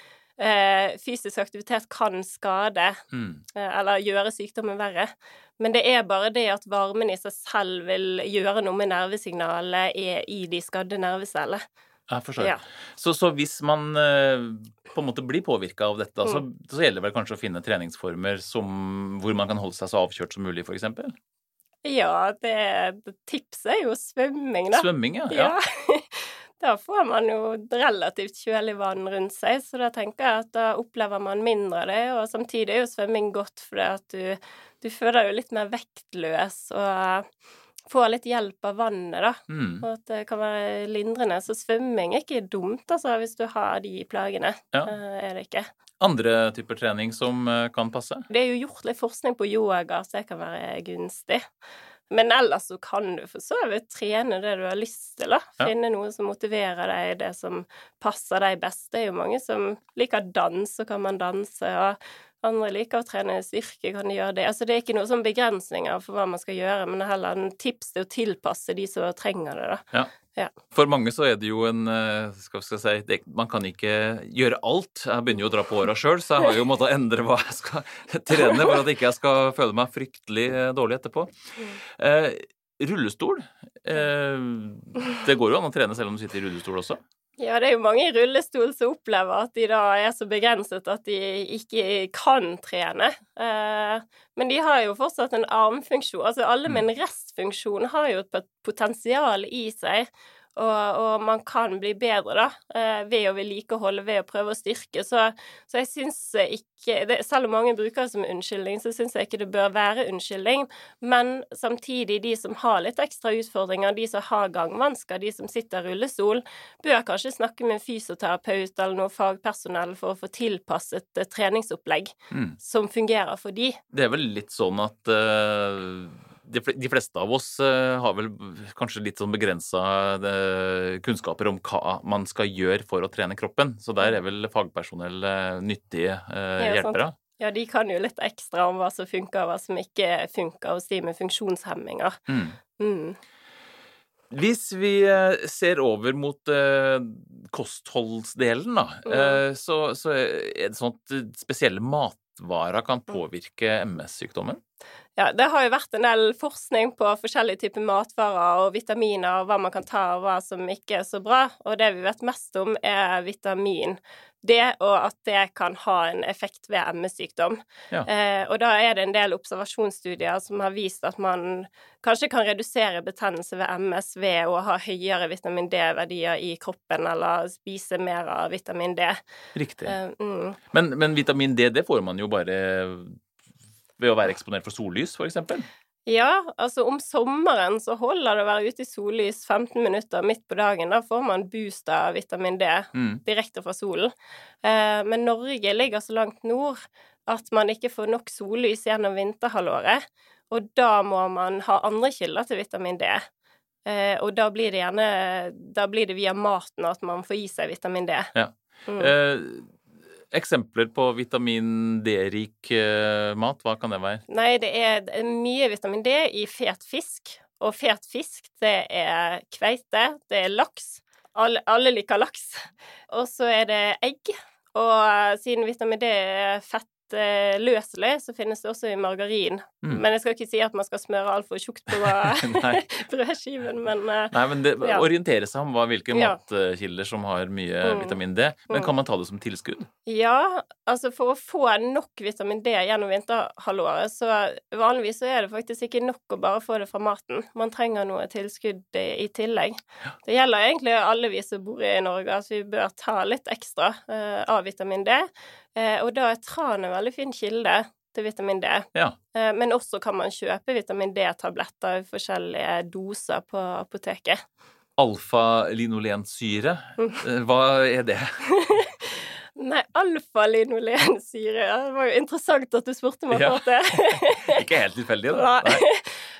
fysisk 1.02 1.42
aktivitet 1.42 1.90
kan 1.92 2.24
skade 2.24 2.94
mm. 3.12 3.32
eh, 3.56 3.78
eller 3.82 4.04
gjøre 4.04 4.32
sykdommen 4.32 4.80
verre. 4.80 5.10
Men 5.60 5.76
det 5.76 5.84
er 5.92 6.08
bare 6.08 6.32
det 6.32 6.46
at 6.54 6.68
varmen 6.72 7.12
i 7.12 7.18
seg 7.20 7.36
selv 7.36 7.90
vil 7.90 8.24
gjøre 8.24 8.64
noe 8.64 8.78
med 8.80 8.94
nervesignalet 8.94 9.98
i, 10.00 10.46
de 10.48 10.62
skadde 10.64 11.00
nervecellene. 11.02 11.60
Jeg 12.10 12.26
forstår. 12.26 12.48
Ja. 12.48 12.56
Så, 12.98 13.14
så, 13.14 13.30
hvis 13.38 13.60
man 13.62 13.92
eh, 14.00 14.46
på 14.90 15.02
en 15.02 15.10
måte 15.12 15.22
blir 15.22 15.44
påvirka 15.46 15.92
av 15.92 16.00
dette, 16.00 16.24
mm. 16.26 16.32
så, 16.32 16.42
så, 16.72 16.80
gjelder 16.82 17.04
det 17.04 17.06
vel 17.06 17.14
kanskje 17.20 17.36
å 17.38 17.42
finne 17.42 17.62
treningsformer 17.62 18.42
som, 18.42 19.20
hvor 19.22 19.36
man 19.38 19.52
kan 19.52 19.62
holde 19.62 19.78
seg 19.78 19.92
så 19.92 20.02
avkjørt 20.08 20.34
som 20.34 20.48
mulig, 20.48 20.66
f.eks.? 20.66 20.88
Ja, 21.88 22.32
det, 22.42 22.56
tipset 23.30 23.76
er 23.76 23.84
jo 23.86 23.94
svømming, 23.96 24.72
da. 24.74 24.82
Svømming, 24.84 25.20
ja. 25.22 25.30
ja. 25.32 25.52
da 26.60 26.76
får 26.78 27.06
man 27.08 27.30
jo 27.32 27.54
relativt 27.72 28.42
kjølig 28.44 28.76
vann 28.80 29.08
rundt 29.08 29.36
seg, 29.36 29.62
så 29.64 29.80
da 29.80 29.90
tenker 29.96 30.26
jeg 30.26 30.44
at 30.44 30.52
da 30.56 30.66
opplever 30.80 31.22
man 31.24 31.44
mindre 31.46 31.86
av 31.86 31.92
det. 31.92 32.04
Og 32.18 32.28
samtidig 32.32 32.76
er 32.76 32.84
jo 32.84 32.92
svømming 32.92 33.32
godt 33.36 33.64
fordi 33.64 33.88
at 33.88 34.16
du, 34.16 34.52
du 34.84 34.90
føler 34.92 35.22
deg 35.22 35.30
jo 35.30 35.38
litt 35.40 35.56
mer 35.56 35.72
vektløs 35.72 36.60
og 36.76 37.30
får 37.90 38.10
litt 38.14 38.28
hjelp 38.30 38.70
av 38.70 38.80
vannet, 38.80 39.20
da. 39.24 39.34
Mm. 39.50 39.76
Og 39.82 39.90
at 39.94 40.06
det 40.12 40.24
kan 40.30 40.42
være 40.42 40.88
lindrende. 40.92 41.40
Så 41.42 41.56
svømming 41.58 42.16
er 42.16 42.26
ikke 42.26 42.44
dumt, 42.46 42.86
altså, 42.86 43.16
hvis 43.22 43.38
du 43.40 43.46
har 43.50 43.80
de 43.86 43.94
plagene. 44.10 44.54
Ja. 44.76 44.84
Uh, 44.86 45.18
er 45.24 45.38
det 45.38 45.48
ikke. 45.48 45.66
Andre 46.06 46.36
typer 46.56 46.80
trening 46.80 47.12
som 47.16 47.48
uh, 47.50 47.68
kan 47.76 47.92
passe? 47.92 48.20
Det 48.30 48.44
er 48.44 48.54
jo 48.54 48.66
gjort 48.68 48.86
litt 48.88 49.00
forskning 49.00 49.36
på 49.40 49.50
yoga, 49.50 50.04
så 50.06 50.20
det 50.20 50.28
kan 50.30 50.42
være 50.44 50.78
gunstig. 50.88 51.42
Men 52.10 52.32
ellers 52.34 52.70
så 52.72 52.78
kan 52.82 53.16
du 53.16 53.26
for 53.30 53.44
så 53.44 53.58
vidt 53.70 53.90
trene 53.94 54.40
det 54.42 54.56
du 54.58 54.64
har 54.66 54.78
lyst 54.78 55.20
til, 55.20 55.36
da. 55.36 55.42
Finne 55.62 55.92
ja. 55.92 55.94
noe 55.94 56.10
som 56.14 56.30
motiverer 56.30 56.90
deg, 56.90 57.20
det 57.20 57.34
som 57.38 57.62
passer 58.02 58.42
deg 58.42 58.62
best. 58.64 58.88
Det 58.90 59.04
er 59.04 59.12
jo 59.12 59.20
mange 59.20 59.38
som 59.44 59.70
liker 60.00 60.32
dans, 60.34 60.66
så 60.66 60.88
kan 60.90 61.04
man 61.06 61.22
danse. 61.22 61.70
Og 61.70 62.50
andre 62.50 62.72
liker 62.74 63.04
å 63.04 63.08
trene 63.08 63.38
styrke, 63.46 63.92
kan 63.94 64.10
de 64.10 64.18
gjøre 64.18 64.40
det. 64.40 64.48
Altså 64.50 64.66
det 64.66 64.76
er 64.76 64.84
ikke 64.84 64.96
noen 64.98 65.12
sånn 65.12 65.26
begrensninger 65.26 66.02
for 66.06 66.18
hva 66.18 66.26
man 66.34 66.42
skal 66.42 66.58
gjøre, 66.58 66.88
men 66.90 67.06
heller 67.06 67.38
en 67.38 67.54
tips 67.62 67.94
til 67.94 68.06
å 68.08 68.12
tilpasse 68.18 68.76
de 68.78 68.88
som 68.90 69.06
trenger 69.18 69.60
det, 69.60 69.70
da. 69.76 69.80
Ja. 70.00 70.06
Ja. 70.40 70.48
For 70.72 70.88
mange 70.88 71.12
så 71.12 71.26
er 71.28 71.40
det 71.40 71.50
jo 71.50 71.66
en 71.68 71.84
eh, 71.92 72.38
skal 72.40 72.62
vi 72.64 72.80
si, 72.80 72.94
det, 73.08 73.20
Man 73.28 73.50
kan 73.52 73.66
ikke 73.68 73.92
gjøre 74.32 74.62
alt. 74.64 75.04
Jeg 75.04 75.26
begynner 75.26 75.44
jo 75.44 75.50
å 75.50 75.56
dra 75.58 75.66
på 75.68 75.82
åra 75.82 75.96
sjøl, 76.00 76.24
så 76.24 76.38
jeg 76.38 76.48
har 76.48 76.60
jo 76.62 76.68
måttet 76.70 76.96
endre 76.96 77.26
hva 77.28 77.40
jeg 77.42 77.58
skal 77.58 77.84
trene 78.32 78.62
for 78.64 78.78
at 78.78 78.94
ikke 78.94 79.10
jeg 79.10 79.18
skal 79.20 79.52
føle 79.58 79.76
meg 79.76 79.92
fryktelig 79.96 80.48
eh, 80.54 80.72
dårlig 80.78 81.00
etterpå. 81.00 81.28
Eh, 82.08 82.30
rullestol. 82.90 83.44
Eh, 83.84 84.48
det 85.28 85.36
går 85.40 85.52
jo 85.52 85.60
an 85.60 85.68
å 85.68 85.74
trene 85.76 85.98
selv 85.98 86.14
om 86.14 86.16
du 86.16 86.24
sitter 86.24 86.40
i 86.40 86.48
rullestol 86.48 86.80
også? 86.84 87.00
Ja, 87.40 87.56
det 87.62 87.70
er 87.70 87.78
jo 87.78 87.84
mange 87.84 88.04
i 88.04 88.12
rullestol 88.12 88.74
som 88.76 88.98
opplever 88.98 89.46
at 89.46 89.54
de 89.56 89.68
da 89.72 89.80
er 89.96 90.12
så 90.12 90.26
begrenset 90.28 90.90
at 90.92 91.06
de 91.08 91.20
ikke 91.56 92.10
kan 92.16 92.58
trene. 92.64 93.14
Eh, 93.40 94.02
men 94.36 94.52
de 94.52 94.58
har 94.64 94.82
jo 94.84 94.98
fortsatt 94.98 95.38
en 95.38 95.48
armfunksjon. 95.48 96.26
Altså 96.28 96.44
alle 96.44 96.72
med 96.72 96.84
en 96.84 96.92
mm. 96.92 97.00
restfunksjon 97.00 97.88
har 97.94 98.10
jo 98.12 98.26
et 98.26 98.50
potensial 98.68 99.48
i 99.48 99.70
seg 99.72 100.12
og, 100.60 101.00
og, 101.00 101.24
man 101.24 101.42
kan 101.48 101.78
bli 101.80 101.94
bedre, 102.00 102.36
da, 102.36 102.48
eh, 102.76 103.02
ved 103.10 103.30
å 103.30 103.36
vedlikeholde, 103.38 104.04
ved 104.08 104.24
å 104.24 104.28
prøve 104.28 104.54
å 104.54 104.58
styrke. 104.58 105.04
Så, 105.08 105.30
så 105.70 105.82
jeg 105.82 105.90
syns 105.90 106.20
ikke 106.42 107.04
det, 107.10 107.18
Selv 107.28 107.50
om 107.50 107.52
mange 107.58 107.74
bruker 107.76 108.06
det 108.06 108.14
som 108.14 108.24
unnskyldning, 108.24 108.80
så 108.80 108.94
syns 108.96 109.16
jeg 109.16 109.28
ikke 109.28 109.42
det 109.42 109.50
bør 109.52 109.74
være 109.76 110.06
unnskyldning. 110.08 110.66
Men 111.04 111.42
samtidig, 111.56 112.22
de 112.24 112.34
som 112.40 112.56
har 112.62 112.80
litt 112.86 113.02
ekstra 113.04 113.34
utfordringer, 113.36 113.96
de 113.98 114.08
som 114.08 114.24
har 114.30 114.54
gangvansker, 114.56 115.20
de 115.20 115.34
som 115.36 115.52
sitter 115.52 115.84
i 115.84 115.94
rullestol, 115.94 116.42
bør 116.86 117.04
kanskje 117.08 117.36
snakke 117.36 117.68
med 117.68 117.78
en 117.78 117.84
fysioterapeut 117.84 118.80
eller 118.80 118.96
noe 118.96 119.12
fagpersonell 119.12 119.94
for 120.00 120.16
å 120.16 120.20
få 120.20 120.32
tilpasset 120.40 121.24
treningsopplegg 121.36 122.14
mm. 122.32 122.50
som 122.64 122.88
fungerer 122.92 123.36
for 123.40 123.56
de. 123.56 123.74
Det 123.92 124.08
er 124.08 124.16
vel 124.16 124.30
litt 124.40 124.56
sånn 124.56 124.80
at 124.88 125.14
uh 125.14 126.29
de 126.50 126.90
fleste 126.90 127.20
av 127.20 127.32
oss 127.32 127.60
eh, 127.64 127.96
har 128.02 128.16
vel 128.18 128.30
kanskje 128.78 129.04
litt 129.06 129.22
sånn 129.22 129.34
begrensa 129.34 129.82
eh, 130.18 130.98
kunnskaper 131.06 131.50
om 131.52 131.60
hva 131.64 132.00
man 132.08 132.26
skal 132.30 132.50
gjøre 132.50 132.86
for 132.90 133.06
å 133.06 133.12
trene 133.14 133.38
kroppen. 133.40 133.76
Så 133.82 133.96
der 133.98 134.18
er 134.18 134.26
vel 134.26 134.50
fagpersonell 134.52 135.24
eh, 135.24 135.58
nyttige 135.64 136.20
hjelpere. 136.30 137.12
Ja, 137.40 137.54
de 137.56 137.64
kan 137.72 137.88
jo 137.92 138.00
litt 138.02 138.20
ekstra 138.20 138.68
om 138.68 138.82
hva 138.82 138.90
som 138.92 139.08
funker, 139.08 139.46
og 139.46 139.54
hva 139.54 139.60
som 139.62 139.78
ikke 139.80 140.26
funker 140.34 140.76
hos 140.76 140.90
de 140.90 141.00
med 141.06 141.16
funksjonshemminger. 141.16 142.18
Mm. 142.28 142.48
Mm. 142.84 143.06
Hvis 144.40 144.68
vi 144.78 144.94
ser 145.50 145.80
over 145.82 146.14
mot 146.14 146.52
kostholdsdelen, 147.56 148.76
da, 148.76 148.88
mm. 149.06 149.14
eh, 149.14 149.52
så, 149.58 149.80
så, 149.98 150.14
er 150.14 150.70
det 150.70 150.78
sånn 150.78 150.96
at 150.96 151.40
spesielle 151.40 151.84
matvarer 151.84 152.86
kan 152.86 153.02
mm. 153.02 153.08
påvirke 153.10 153.80
MS-sykdommen? 153.88 154.60
Ja, 155.20 155.34
det 155.36 155.50
har 155.52 155.66
jo 155.66 155.72
vært 155.74 155.96
en 155.98 156.06
del 156.08 156.22
forskning 156.40 156.94
på 156.96 157.10
forskjellige 157.20 157.66
typer 157.66 157.84
matvarer 157.84 158.62
og 158.64 158.70
vitaminer, 158.72 159.42
og 159.42 159.50
hva 159.50 159.58
man 159.60 159.74
kan 159.74 159.84
ta 159.84 160.14
og 160.16 160.24
hva 160.24 160.38
som 160.40 160.64
ikke 160.72 161.02
er 161.02 161.04
så 161.08 161.20
bra, 161.20 161.42
og 161.68 161.76
det 161.82 161.90
vi 161.98 162.06
vet 162.06 162.24
mest 162.24 162.56
om, 162.62 162.78
er 162.80 163.20
vitamin 163.28 163.98
D, 164.48 164.56
og 164.80 164.96
at 164.96 165.18
det 165.28 165.42
kan 165.60 165.76
ha 165.84 165.98
en 166.14 166.24
effekt 166.24 166.70
ved 166.72 166.96
MS-sykdom. 166.96 167.58
Ja. 167.92 168.06
Eh, 168.08 168.46
og 168.48 168.62
da 168.64 168.72
er 168.80 168.96
det 168.96 169.10
en 169.10 169.16
del 169.18 169.36
observasjonsstudier 169.36 170.40
som 170.40 170.64
har 170.64 170.72
vist 170.72 171.04
at 171.04 171.20
man 171.20 171.66
kanskje 172.06 172.32
kan 172.32 172.48
redusere 172.48 173.04
betennelse 173.04 173.60
ved 173.60 173.90
MS 173.90 174.14
ved 174.24 174.48
å 174.48 174.62
ha 174.64 174.80
høyere 174.80 175.28
vitamin 175.36 175.68
D-verdier 175.68 176.40
i 176.40 176.56
kroppen, 176.64 177.12
eller 177.12 177.52
spise 177.52 178.00
mer 178.00 178.32
av 178.40 178.56
vitamin 178.56 178.96
D. 178.96 179.12
Riktig. 179.60 179.84
Eh, 179.84 180.14
mm. 180.16 180.54
men, 180.80 180.94
men 180.96 181.20
vitamin 181.20 181.60
D, 181.60 181.74
det 181.76 181.84
får 181.92 182.08
man 182.08 182.24
jo 182.24 182.32
bare 182.32 182.56
ved 184.00 184.14
å 184.14 184.18
være 184.18 184.36
eksponert 184.36 184.66
for 184.68 184.76
sollys, 184.76 185.16
f.eks.? 185.20 185.38
Ja, 186.10 186.46
altså 186.58 186.86
om 186.90 186.98
sommeren 187.04 187.78
så 187.84 187.94
holder 188.00 188.40
det 188.40 188.44
å 188.44 188.48
være 188.48 188.72
ute 188.72 188.86
i 188.86 188.88
sollys 188.88 189.44
15 189.46 189.84
minutter 189.84 190.26
midt 190.26 190.46
på 190.50 190.58
dagen. 190.58 190.94
Da 190.94 191.04
får 191.06 191.26
man 191.28 191.46
boost 191.52 191.92
av 191.94 192.16
vitamin 192.18 192.58
D 192.58 192.70
mm. 192.96 193.12
direkte 193.28 193.62
fra 193.66 193.76
solen. 193.78 194.14
Eh, 194.66 195.02
men 195.06 195.28
Norge 195.28 195.76
ligger 195.76 196.02
så 196.02 196.16
langt 196.18 196.42
nord 196.48 196.82
at 197.30 197.52
man 197.54 197.70
ikke 197.70 197.92
får 197.94 198.10
nok 198.16 198.32
sollys 198.34 198.88
gjennom 198.88 199.18
vinterhalvåret. 199.20 200.08
Og 200.56 200.72
da 200.78 201.04
må 201.06 201.28
man 201.30 201.60
ha 201.68 201.82
andre 201.86 202.10
kilder 202.16 202.48
til 202.48 202.64
vitamin 202.64 202.98
D. 202.98 203.12
Eh, 203.86 204.16
og 204.24 204.34
da 204.36 204.50
blir 204.52 204.74
det 204.74 204.82
gjerne 204.82 205.06
Da 205.72 205.86
blir 205.88 206.10
det 206.10 206.18
via 206.18 206.34
maten 206.36 206.84
at 206.90 207.00
man 207.06 207.22
får 207.24 207.38
i 207.38 207.46
seg 207.52 207.70
vitamin 207.72 208.10
D. 208.10 208.18
Ja. 208.36 208.50
Mm. 208.88 209.00
Eh, 209.04 209.46
Eksempler 210.36 210.92
på 210.94 211.08
vitamin 211.18 212.00
D-rik 212.06 212.70
eh, 212.76 213.32
mat, 213.40 213.64
hva 213.66 213.74
kan 213.82 213.94
det 213.96 214.02
være? 214.04 214.22
Nei, 214.38 214.52
det 214.62 214.70
er 214.78 215.26
mye 215.26 215.70
vitamin 215.72 216.04
D 216.06 216.14
i 216.38 216.46
fet 216.50 216.86
fisk 216.86 217.40
og 217.60 217.74
fet 217.76 218.06
fisk, 218.08 218.46
det 218.62 218.86
er 218.94 219.42
kveite, 219.52 220.04
det 220.32 220.46
er 220.46 220.54
laks. 220.54 221.00
Alle, 221.40 221.64
alle 221.70 221.92
liker 221.96 222.20
laks. 222.22 222.54
Og 223.18 223.28
så 223.30 223.50
er 223.50 223.66
det 223.70 223.82
egg. 224.06 224.32
Og 224.80 225.40
siden 225.42 225.68
vitamin 225.68 226.00
D 226.00 226.08
er 226.08 226.64
fett 226.64 226.88
løselig, 227.14 228.16
så 228.24 228.34
finnes 228.38 228.62
det 228.62 228.70
også 228.72 228.92
i 228.92 228.98
margarin. 229.00 229.60
Mm. 229.86 229.96
Men 230.04 230.14
jeg 230.16 230.22
skal 230.24 230.36
ikke 230.36 230.50
si 230.52 230.60
at 230.64 230.74
man 230.76 230.86
skal 230.88 231.00
smøre 231.00 231.34
altfor 231.38 231.62
tjukt 231.62 231.86
på 231.88 232.00
brødskiven, 233.14 233.80
men 233.86 234.04
uh, 234.10 234.26
Nei, 234.34 234.44
men 234.52 234.64
det, 234.66 234.74
ja. 234.90 235.00
orientere 235.04 235.48
seg 235.48 235.64
om 235.64 235.72
hva, 235.76 235.86
hvilke 235.90 236.16
ja. 236.18 236.34
matkilder 236.36 237.08
som 237.08 237.24
har 237.30 237.52
mye 237.54 237.86
mm. 237.94 238.04
vitamin 238.04 238.36
D. 238.38 238.50
Men 238.68 238.82
mm. 238.82 238.86
kan 238.86 238.98
man 239.00 239.08
ta 239.08 239.18
det 239.20 239.30
som 239.30 239.40
tilskudd? 239.42 239.86
Ja, 240.10 240.64
altså 240.90 241.14
for 241.16 241.34
å 241.34 241.38
få 241.40 241.66
nok 241.84 242.24
vitamin 242.24 242.64
D 242.66 242.74
gjennom 242.74 243.12
vinterhalvåret, 243.14 244.12
så 244.14 244.30
vanligvis 244.76 245.22
så 245.22 245.30
er 245.30 245.46
det 245.46 245.54
faktisk 245.54 245.88
ikke 245.88 246.04
nok 246.10 246.36
å 246.36 246.42
bare 246.42 246.64
få 246.64 246.82
det 246.84 246.90
fra 246.92 247.02
maten. 247.04 247.46
Man 247.58 247.72
trenger 247.74 248.08
noe 248.10 248.28
tilskudd 248.32 248.84
i, 249.00 249.08
i 249.26 249.30
tillegg. 249.34 249.80
Ja. 250.04 250.14
Det 250.26 250.36
gjelder 250.36 250.68
egentlig 250.68 250.98
alle 251.00 251.32
vi 251.32 251.44
som 251.46 251.64
bor 251.64 251.84
i 251.84 251.96
Norge, 252.04 252.42
at 252.42 252.52
vi 252.52 252.64
bør 252.68 252.92
ta 253.00 253.22
litt 253.28 253.50
ekstra 253.52 253.94
uh, 254.10 254.44
av 254.50 254.64
vitamin 254.68 255.08
D. 255.08 255.16
Eh, 255.78 256.00
og 256.04 256.14
da 256.18 256.32
er 256.34 256.42
tran 256.44 256.86
en 256.86 256.94
veldig 256.94 257.14
fin 257.16 257.34
kilde 257.36 257.82
til 258.16 258.26
vitamin 258.26 258.62
D. 258.62 258.72
Ja. 258.98 259.12
Eh, 259.38 259.52
men 259.56 259.74
også 259.76 260.02
kan 260.04 260.18
man 260.18 260.34
kjøpe 260.34 260.76
vitamin 260.78 261.14
D-tabletter 261.16 262.02
i 262.02 262.08
forskjellige 262.08 262.76
doser 262.94 263.46
på 263.46 263.60
apoteket. 263.60 264.48
Alfa-linolensyre, 265.00 266.76
mm. 266.98 267.12
eh, 267.28 267.42
hva 267.48 267.62
er 267.88 268.08
det? 268.08 268.20
Nei, 269.60 269.82
alfa-linolensyre 269.98 271.66
Det 271.68 271.92
var 271.92 272.08
jo 272.08 272.20
interessant 272.22 272.76
at 272.80 272.86
du 272.88 272.94
spurte 272.96 273.28
meg 273.28 273.44
ja. 273.44 273.52
det. 273.66 273.80
Ikke 274.62 274.80
helt 274.86 274.96
tilfeldig, 274.96 275.34
da. 275.36 275.58
Nei. 275.68 275.90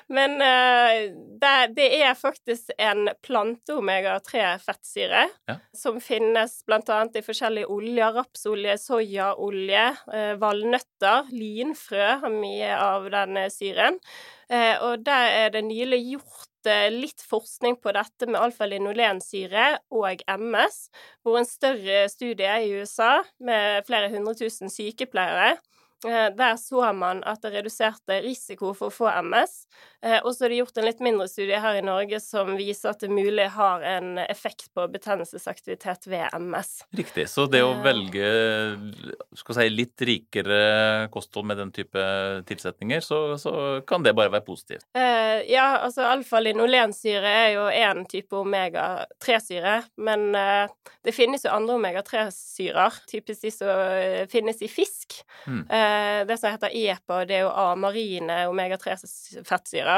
Men 0.10 0.42
uh, 0.42 1.14
det, 1.42 1.74
det, 1.78 1.88
er 2.02 2.16
faktisk 2.18 2.72
en 2.82 3.12
plante-omega-3-fettsyre 3.22 5.28
ja. 5.48 5.56
som 5.78 6.00
finnes 6.02 6.64
annet 6.70 7.20
i 7.20 7.26
forskjellige 7.26 7.70
oljer. 7.70 8.14
Rapsolje, 8.18 8.78
soyaolje, 8.82 9.86
uh, 10.10 10.34
valnøtter, 10.42 11.30
linfrø 11.30 12.08
har 12.24 12.34
mye 12.34 12.74
av 12.74 13.06
den 13.14 13.38
syren. 13.54 14.00
Uh, 14.50 14.76
og 14.90 15.06
der 15.06 15.46
er 15.46 15.54
det 15.54 15.68
nylig 15.70 16.02
gjort 16.16 16.46
litt 16.92 17.22
forskning 17.24 17.78
på 17.80 17.94
dette 17.96 18.28
med 18.28 18.36
alfa-linolensyre 18.36 19.80
og 19.96 20.20
MS, 20.28 20.90
hvor 21.24 21.40
en 21.40 21.48
større 21.48 22.02
studie 22.12 22.58
i 22.66 22.74
USA 22.76 23.24
med 23.40 23.88
flere 23.88 24.12
hundre 24.12 24.36
tusen 24.36 24.68
sykepleiere 24.74 25.56
Eh, 26.06 26.32
der 26.32 26.56
så 26.56 26.94
man 26.94 27.20
at 27.28 27.42
det 27.44 27.52
reduserte 27.58 28.22
risiko 28.24 28.72
for 28.72 28.88
å 28.88 28.94
få 28.94 29.10
MS. 29.20 29.66
Eh, 30.06 30.20
og 30.24 30.32
så 30.36 30.46
er 30.46 30.54
det 30.54 30.60
gjort 30.62 30.80
en 30.80 30.88
litt 30.88 31.02
mindre 31.04 31.28
studie 31.28 31.60
her 31.60 31.80
i 31.80 31.84
Norge 31.86 32.22
som 32.24 32.54
viser 32.60 32.94
at 32.94 33.04
det 33.04 33.12
mulig 33.12 33.50
har 33.56 33.84
en 33.84 34.20
effekt 34.24 34.70
på 34.76 34.86
betennelsesaktivitet 34.94 36.08
ved 36.12 36.36
MS. 36.40 36.72
Riktig. 36.96 37.28
Så 37.32 37.48
det 37.52 37.64
å 37.66 37.74
eh. 37.76 37.82
velge 37.84 38.30
skal 39.42 39.60
si, 39.60 39.68
litt 39.74 40.06
rikere 40.08 40.62
kosthold 41.14 41.50
med 41.52 41.60
den 41.60 41.74
type 41.76 42.06
tilsetninger, 42.50 43.04
så, 43.04 43.20
så 43.42 43.54
kan 43.88 44.06
det 44.06 44.16
bare 44.18 44.34
være 44.38 44.48
positivt? 44.48 44.88
ja, 45.50 45.80
altså 45.86 46.04
alfa-linolensyre 46.10 47.30
er 47.30 47.50
jo 47.54 47.66
én 47.72 48.04
type 48.10 48.36
omega-3-syre, 48.36 49.76
men 50.04 50.26
det 50.36 51.14
finnes 51.16 51.46
jo 51.46 51.54
andre 51.54 51.78
omega-3-syrer, 51.80 53.00
typisk 53.10 53.46
de 53.46 53.52
som 53.54 54.28
finnes 54.32 54.60
i 54.62 54.70
fisk. 54.72 55.20
Mm. 55.48 55.62
Eh, 55.70 56.28
det 56.28 56.38
som 56.38 56.52
heter 56.52 56.74
EPA, 56.76 57.24
det 57.26 57.40
er 57.40 57.46
jo 57.46 57.52
A, 57.54 57.76
marine 57.80 58.42
omega-3-fettsyrer. 58.50 59.89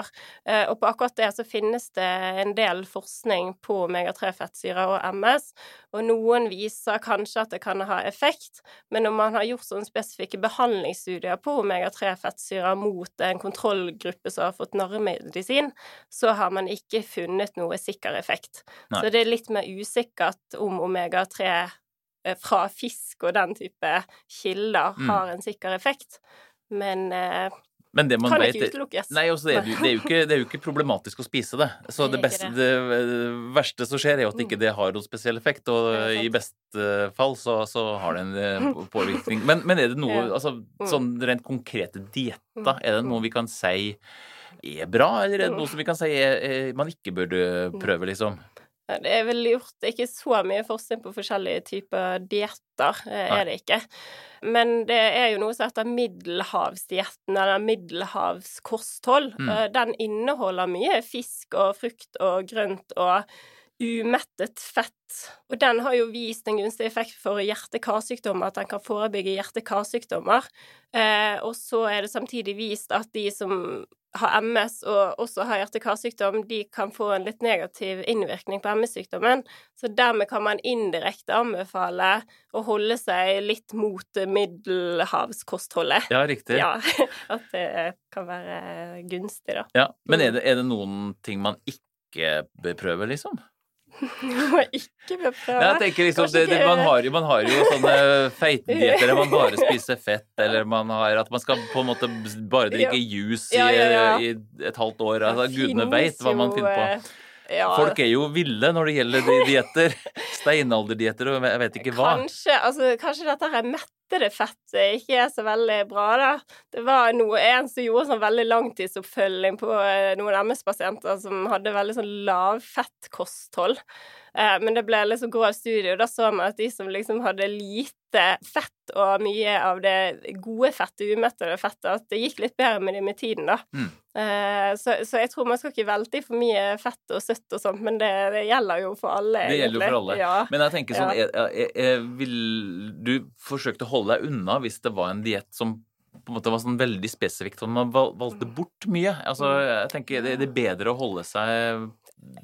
Eh, 0.45 0.63
og 0.69 0.77
på 0.81 0.89
akkurat 0.89 1.15
det 1.17 1.29
så 1.35 1.45
finnes 1.47 1.89
det 1.97 2.07
en 2.43 2.53
del 2.57 2.83
forskning 2.89 3.53
på 3.65 3.81
omega-3-fettsyrer 3.87 4.93
og 4.95 5.17
MS, 5.17 5.51
og 5.95 6.05
noen 6.07 6.47
viser 6.51 7.01
kanskje 7.03 7.43
at 7.43 7.55
det 7.55 7.61
kan 7.63 7.83
ha 7.87 8.01
effekt, 8.07 8.63
men 8.93 9.07
når 9.07 9.15
man 9.17 9.37
har 9.37 9.47
gjort 9.49 9.67
sånne 9.67 9.89
spesifikke 9.89 10.39
behandlingsstudier 10.43 11.41
på 11.43 11.59
omega-3-fettsyrer 11.63 12.79
mot 12.79 13.27
en 13.27 13.41
kontrollgruppe 13.41 14.31
som 14.33 14.47
har 14.47 14.57
fått 14.57 14.77
narremedisin, 14.79 15.73
så 16.13 16.35
har 16.39 16.53
man 16.55 16.71
ikke 16.71 17.03
funnet 17.05 17.59
noe 17.59 17.79
sikker 17.81 18.17
effekt. 18.19 18.63
Nei. 18.89 19.01
Så 19.01 19.13
det 19.13 19.23
er 19.23 19.31
litt 19.31 19.51
mer 19.53 19.67
usikkert 19.67 20.59
om 20.61 20.81
omega-3 20.83 21.51
Eh, 22.23 22.37
fra 22.37 22.67
fisk 22.69 23.25
og 23.25 23.33
den 23.33 23.55
type 23.57 23.91
kilder 24.29 24.97
mm. 24.97 25.09
har 25.09 25.31
en 25.31 25.41
sikker 25.41 25.73
effekt. 25.73 26.19
Men, 26.69 27.11
eh, 27.11 27.49
men 27.91 28.07
det 28.07 28.17
man 28.23 28.31
kan 28.31 28.39
vet, 28.39 28.55
ikke 28.55 28.69
utelukkes. 28.71 29.09
Nei, 29.11 29.25
også, 29.33 29.49
det, 29.49 29.55
er, 29.59 29.65
det, 29.67 29.89
er 29.89 29.97
ikke, 29.97 30.19
det, 30.23 30.35
er 30.35 30.39
jo 30.39 30.47
ikke, 30.47 30.61
problematisk 30.63 31.19
å 31.19 31.25
spise 31.27 31.59
det. 31.59 31.67
Så 31.95 32.07
det, 32.11 32.21
beste, 32.23 32.47
det, 32.55 32.69
verste 33.55 33.87
som 33.89 33.99
skjer, 33.99 34.21
er 34.21 34.27
jo 34.27 34.31
at 34.31 34.39
ikke 34.39 34.59
mm. 34.59 34.63
det 34.63 34.73
har 34.77 34.95
noen 34.95 35.05
spesiell 35.05 35.39
effekt. 35.41 35.67
Og 35.71 35.91
i 36.21 36.29
beste 36.31 36.87
fall 37.17 37.35
så, 37.39 37.61
så 37.67 37.85
har 37.99 38.15
det 38.15 38.25
en 38.27 38.35
eh, 38.39 38.83
påvirkning. 38.95 39.43
Men, 39.47 39.65
men, 39.67 39.81
er 39.83 39.91
det 39.91 39.99
noe 39.99 40.23
altså, 40.29 40.55
mm. 40.61 40.87
sånn 40.87 41.13
rent 41.27 41.43
konkrete 41.47 42.03
dietter, 42.15 42.77
er 42.79 43.01
det 43.01 43.07
noe 43.09 43.23
vi 43.25 43.33
kan 43.33 43.51
si 43.51 43.91
er 44.61 44.87
bra, 44.91 45.23
eller 45.25 45.41
er 45.41 45.49
det 45.49 45.57
noe 45.57 45.67
som 45.67 45.79
vi 45.79 45.85
kan 45.87 45.97
si 45.97 46.11
er, 46.13 46.35
er, 46.45 46.73
man 46.77 46.89
ikke 46.91 47.13
burde 47.17 47.43
prøve, 47.81 48.07
liksom? 48.09 48.37
Det 49.03 49.13
er 49.15 49.23
vel 49.27 49.45
gjort 49.53 49.87
ikke 49.87 50.07
så 50.09 50.41
mye 50.47 50.65
forskning 50.67 51.01
på 51.03 51.13
forskjellige 51.15 51.63
typer 51.69 52.25
dietter, 52.31 53.01
eh, 53.07 53.31
er 53.37 53.47
det 53.47 53.61
ikke. 53.61 53.79
Men 54.41 54.83
det 54.89 54.97
er 54.97 55.31
jo 55.33 55.41
noe 55.43 55.55
som 55.55 55.69
heter 55.69 55.87
middelhavsdietten, 55.87 57.35
eller 57.35 57.63
middelhavskosthold. 57.63 59.33
Mm. 59.39 59.49
Eh, 59.55 59.65
den 59.77 59.95
inneholder 60.01 60.69
mye 60.71 61.01
fisk 61.05 61.55
og 61.55 61.75
frukt 61.79 62.19
og 62.19 62.49
grønt 62.51 62.95
og 62.97 63.29
umettet 63.81 64.61
fett. 64.61 65.15
Og 65.49 65.57
den 65.61 65.81
har 65.83 65.95
jo 65.97 66.09
vist 66.13 66.47
en 66.47 66.59
gunstig 66.61 66.85
effekt 66.87 67.15
for 67.19 67.41
hjerte-karsykdommer, 67.41 68.51
at 68.51 68.59
den 68.59 68.69
kan 68.69 68.83
forebygge 68.83 69.33
hjerte-karsykdommer. 69.37 70.47
Eh, 70.93 71.39
og 71.41 71.55
så 71.57 71.85
er 71.89 72.05
det 72.05 72.13
samtidig 72.13 72.55
vist 72.59 72.93
at 72.95 73.09
de 73.15 73.25
som 73.33 73.83
har 74.19 74.41
MS 74.41 74.81
og 74.89 75.21
også 75.23 75.45
har 75.47 75.61
hjerte-karsykdom, 75.61 76.41
de 76.49 76.63
kan 76.73 76.91
få 76.93 77.11
en 77.15 77.27
litt 77.27 77.43
negativ 77.45 78.01
innvirkning 78.09 78.61
på 78.63 78.73
MS-sykdommen. 78.75 79.43
Så 79.79 79.91
dermed 79.95 80.27
kan 80.29 80.43
man 80.45 80.59
indirekte 80.67 81.37
anbefale 81.37 82.11
å 82.51 82.63
holde 82.67 82.97
seg 82.99 83.39
litt 83.45 83.75
mot 83.77 84.21
middelhavskostholdet. 84.35 86.11
Ja, 86.11 86.25
riktig. 86.27 86.59
Ja, 86.59 86.73
At 87.35 87.47
det 87.53 87.95
kan 88.13 88.27
være 88.27 89.05
gunstig, 89.11 89.55
da. 89.61 89.65
Ja, 89.77 89.87
Men 90.09 90.25
er 90.25 90.35
det, 90.35 90.43
er 90.45 90.59
det 90.59 90.67
noen 90.67 91.15
ting 91.23 91.39
man 91.43 91.59
ikke 91.69 92.43
bør 92.59 92.77
prøve, 92.79 93.07
liksom? 93.13 93.39
Må 94.01 94.61
ikke 94.73 95.17
prøve. 95.19 95.61
Jeg 95.61 95.79
tenker 95.83 96.07
liksom, 96.07 96.27
det, 96.33 96.43
det, 96.49 96.59
man, 96.65 96.81
har 96.85 97.05
jo, 97.05 97.13
man, 97.13 97.27
har 97.29 97.45
jo, 97.45 97.63
sånne 97.69 97.95
feitdietter 98.39 99.07
der 99.11 99.17
man 99.17 99.31
bare 99.31 99.59
spiser 99.59 99.99
fett, 100.01 100.27
eller 100.41 100.65
man 100.69 100.89
har 100.93 101.21
at 101.21 101.31
man 101.33 101.43
skal 101.43 101.61
på 101.73 101.83
en 101.83 101.91
måte 101.91 102.09
bare 102.51 102.71
drikke 102.73 102.97
juice 102.97 103.51
i, 103.53 103.61
i 103.61 104.31
et 104.67 104.79
halvt 104.81 105.05
år. 105.05 105.27
Altså, 105.31 105.49
Gudene 105.53 105.89
veit 105.91 106.21
hva 106.23 106.35
man 106.37 106.53
finner 106.55 106.77
på. 106.77 106.87
Eh, 107.51 107.57
ja. 107.61 107.71
Folk 107.75 107.99
er 107.99 108.07
jo 108.07 108.27
ville 108.31 108.69
når 108.73 108.89
det 108.89 108.97
gjelder 108.99 109.25
de 109.27 109.39
dietter. 109.49 109.97
Steinalderdietter 110.41 111.33
og 111.33 111.49
jeg 111.49 111.63
vet 111.65 111.81
ikke 111.81 111.95
hva. 111.97 112.13
Kanskje, 112.21 112.55
altså, 112.57 112.93
kanskje 113.01 113.27
dette 113.27 113.51
er 113.51 113.67
mettede 113.67 114.00
fettet 114.33 114.97
ikke 114.99 115.17
er 115.23 115.29
så 115.31 115.43
veldig 115.45 115.77
bra, 115.89 116.07
da. 116.19 116.31
Det 116.73 116.83
var 116.85 117.13
noe, 117.15 117.39
en 117.39 117.69
som 117.71 117.83
gjorde 117.85 118.09
sånn 118.11 118.21
veldig 118.23 118.45
langtidsoppfølging 118.49 119.59
på 119.61 119.69
eh, 119.79 120.11
noen 120.19 120.37
MS-pasienter 120.51 121.19
som 121.23 121.45
hadde 121.51 121.73
veldig 121.75 121.95
sånn 121.97 122.11
lavfettkosthold. 122.27 123.79
Eh, 124.37 124.57
men 124.63 124.75
det 124.77 124.85
ble 124.87 125.01
liksom 125.09 125.31
grå 125.31 125.49
studie, 125.55 125.91
og 125.91 125.99
da 125.99 126.07
så 126.07 126.29
man 126.31 126.51
at 126.51 126.59
de 126.59 126.69
som 126.71 126.89
liksom 126.91 127.19
hadde 127.25 127.49
lite 127.51 128.27
fett 128.43 128.93
og 128.95 129.23
mye 129.23 129.55
av 129.59 129.81
det 129.83 130.33
gode 130.43 130.71
fettet, 130.75 131.11
umettede 131.15 131.57
fettet, 131.59 131.89
at 131.91 132.07
det 132.11 132.21
gikk 132.21 132.39
litt 132.43 132.55
bedre 132.59 132.79
med 132.83 132.95
dem 132.95 133.07
med 133.07 133.19
tiden, 133.19 133.51
da. 133.51 133.59
Mm. 133.75 133.91
Eh, 134.11 134.71
så, 134.79 134.97
så, 135.07 135.21
jeg 135.21 135.31
tror 135.31 135.47
man 135.47 135.59
skal 135.59 135.71
ikke 135.71 135.87
velte 135.87 136.19
i 136.19 136.23
for 136.25 136.39
mye 136.39 136.63
fett 136.79 137.15
og 137.15 137.23
søtt 137.23 137.57
og 137.57 137.63
sånt, 137.63 137.83
men 137.83 137.99
det, 137.99 138.11
det 138.35 138.47
gjelder 138.47 138.83
jo 138.85 138.95
for 138.99 139.15
alle. 139.19 139.45
Det 139.51 139.61
gjelder 139.61 139.79
jo 139.79 139.85
for 139.85 139.99
alle. 140.01 140.17
Ja. 140.19 140.33
Men 140.51 140.65
jeg 140.65 140.75
tenker 140.77 140.99
sånn, 140.99 141.13
jeg, 141.19 141.31
jeg, 141.35 141.71
jeg, 141.83 142.03
vil 142.19 142.35
du 143.03 143.15
forsøkte 143.51 143.87
å 143.87 143.93
holde 143.93 144.17
deg 144.17 144.31
unna 144.31 144.59
hvis 144.63 144.79
det 144.83 144.95
var 144.95 145.11
en 145.13 145.23
diett 145.25 145.49
som 145.55 145.79
på 146.11 146.33
en 146.33 146.35
måte 146.35 146.51
var 146.51 146.59
sånn 146.59 146.75
veldig 146.79 147.09
spesifikt, 147.09 147.61
og 147.63 147.71
man 147.71 147.91
valgte 147.93 148.45
bort 148.45 148.85
mye. 148.91 149.13
Altså, 149.25 149.47
jeg 149.63 149.91
tenker 149.93 150.25
Det 150.25 150.33
er 150.35 150.51
bedre 150.53 150.91
å 150.91 150.99
holde 150.99 151.23
seg 151.25 151.87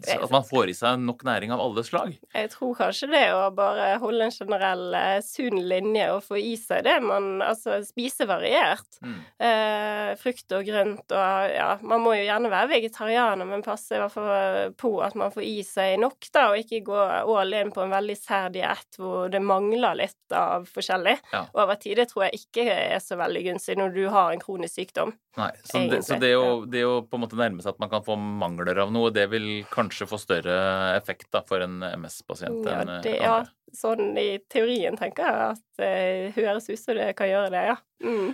at 0.07 0.31
man 0.31 0.45
får 0.45 0.71
i 0.71 0.75
seg 0.77 1.01
nok 1.01 1.23
næring 1.27 1.51
av 1.53 1.61
alle 1.61 1.83
slag? 1.85 2.15
Jeg 2.33 2.51
tror 2.53 2.75
kanskje 2.77 3.09
det 3.11 3.23
å 3.33 3.47
bare 3.55 3.89
holde 4.01 4.27
en 4.27 4.33
generell 4.33 4.95
eh, 4.97 5.19
sunn 5.25 5.59
linje 5.69 6.07
og 6.13 6.23
få 6.25 6.39
i 6.39 6.53
seg 6.59 6.85
det 6.87 6.97
man 7.03 7.25
Altså 7.47 7.79
spise 7.85 8.25
variert. 8.29 8.99
Mm. 9.01 9.17
Eh, 9.47 10.11
frukt 10.19 10.53
og 10.55 10.65
grønt 10.67 11.13
og 11.15 11.53
ja 11.53 11.67
Man 11.85 12.03
må 12.03 12.15
jo 12.17 12.25
gjerne 12.25 12.51
være 12.51 12.71
vegetarianer, 12.71 13.47
men 13.49 13.65
passe 13.65 13.97
i 13.97 14.01
hvert 14.01 14.13
fall 14.13 14.73
på 14.79 14.91
at 15.05 15.17
man 15.19 15.33
får 15.33 15.45
i 15.45 15.59
seg 15.65 15.97
nok, 16.01 16.29
da, 16.33 16.47
og 16.51 16.61
ikke 16.61 16.83
gå 16.87 16.97
all 16.97 17.55
in 17.57 17.71
på 17.73 17.83
en 17.83 17.93
veldig 17.93 18.17
sær 18.19 18.51
diett 18.53 18.99
hvor 18.99 19.31
det 19.31 19.41
mangler 19.43 19.97
litt 19.97 20.35
av 20.35 20.67
forskjellig 20.71 21.15
ja. 21.31 21.45
over 21.53 21.79
tid. 21.79 21.97
Det 22.01 22.09
tror 22.11 22.27
jeg 22.27 22.43
ikke 22.43 22.67
er 22.73 22.99
så 23.03 23.17
veldig 23.19 23.45
gunstig 23.51 23.77
når 23.79 23.95
du 23.95 24.03
har 24.13 24.33
en 24.33 24.43
kronisk 24.43 24.81
sykdom. 24.81 25.13
Nei, 25.37 25.51
så, 25.63 25.81
det, 25.85 25.99
så 26.05 26.17
det, 26.17 26.31
å, 26.33 26.63
det, 26.65 26.81
å, 26.87 27.01
på 27.05 27.17
en 27.17 27.21
måte 27.21 27.37
nærme 27.37 27.61
seg 27.61 27.75
at 27.75 27.81
man 27.81 27.91
kan 27.91 28.05
få 28.05 28.15
mangler 28.17 28.79
av 28.81 28.89
noe, 28.93 29.11
det 29.13 29.27
vil 29.29 29.45
kanskje 29.69 30.07
få 30.09 30.17
større 30.21 30.55
effekt 30.95 31.29
da, 31.33 31.43
for 31.45 31.61
en 31.61 31.77
MS-pasient 31.91 32.65
ja, 32.65 32.79
enn 32.81 32.93
det, 33.05 33.13
ja, 33.21 33.35
sånn 33.77 34.17
i 34.17 34.39
teorien 34.49 34.97
tenker 34.97 35.27
jeg 35.27 35.51
at 35.51 35.63
det 35.81 36.33
høres 36.39 36.71
ut 36.71 36.81
som 36.81 36.97
det 36.97 37.11
kan 37.19 37.29
gjøre 37.29 37.53
det, 37.53 37.63
ja. 37.69 37.77
Mm. 38.01 38.33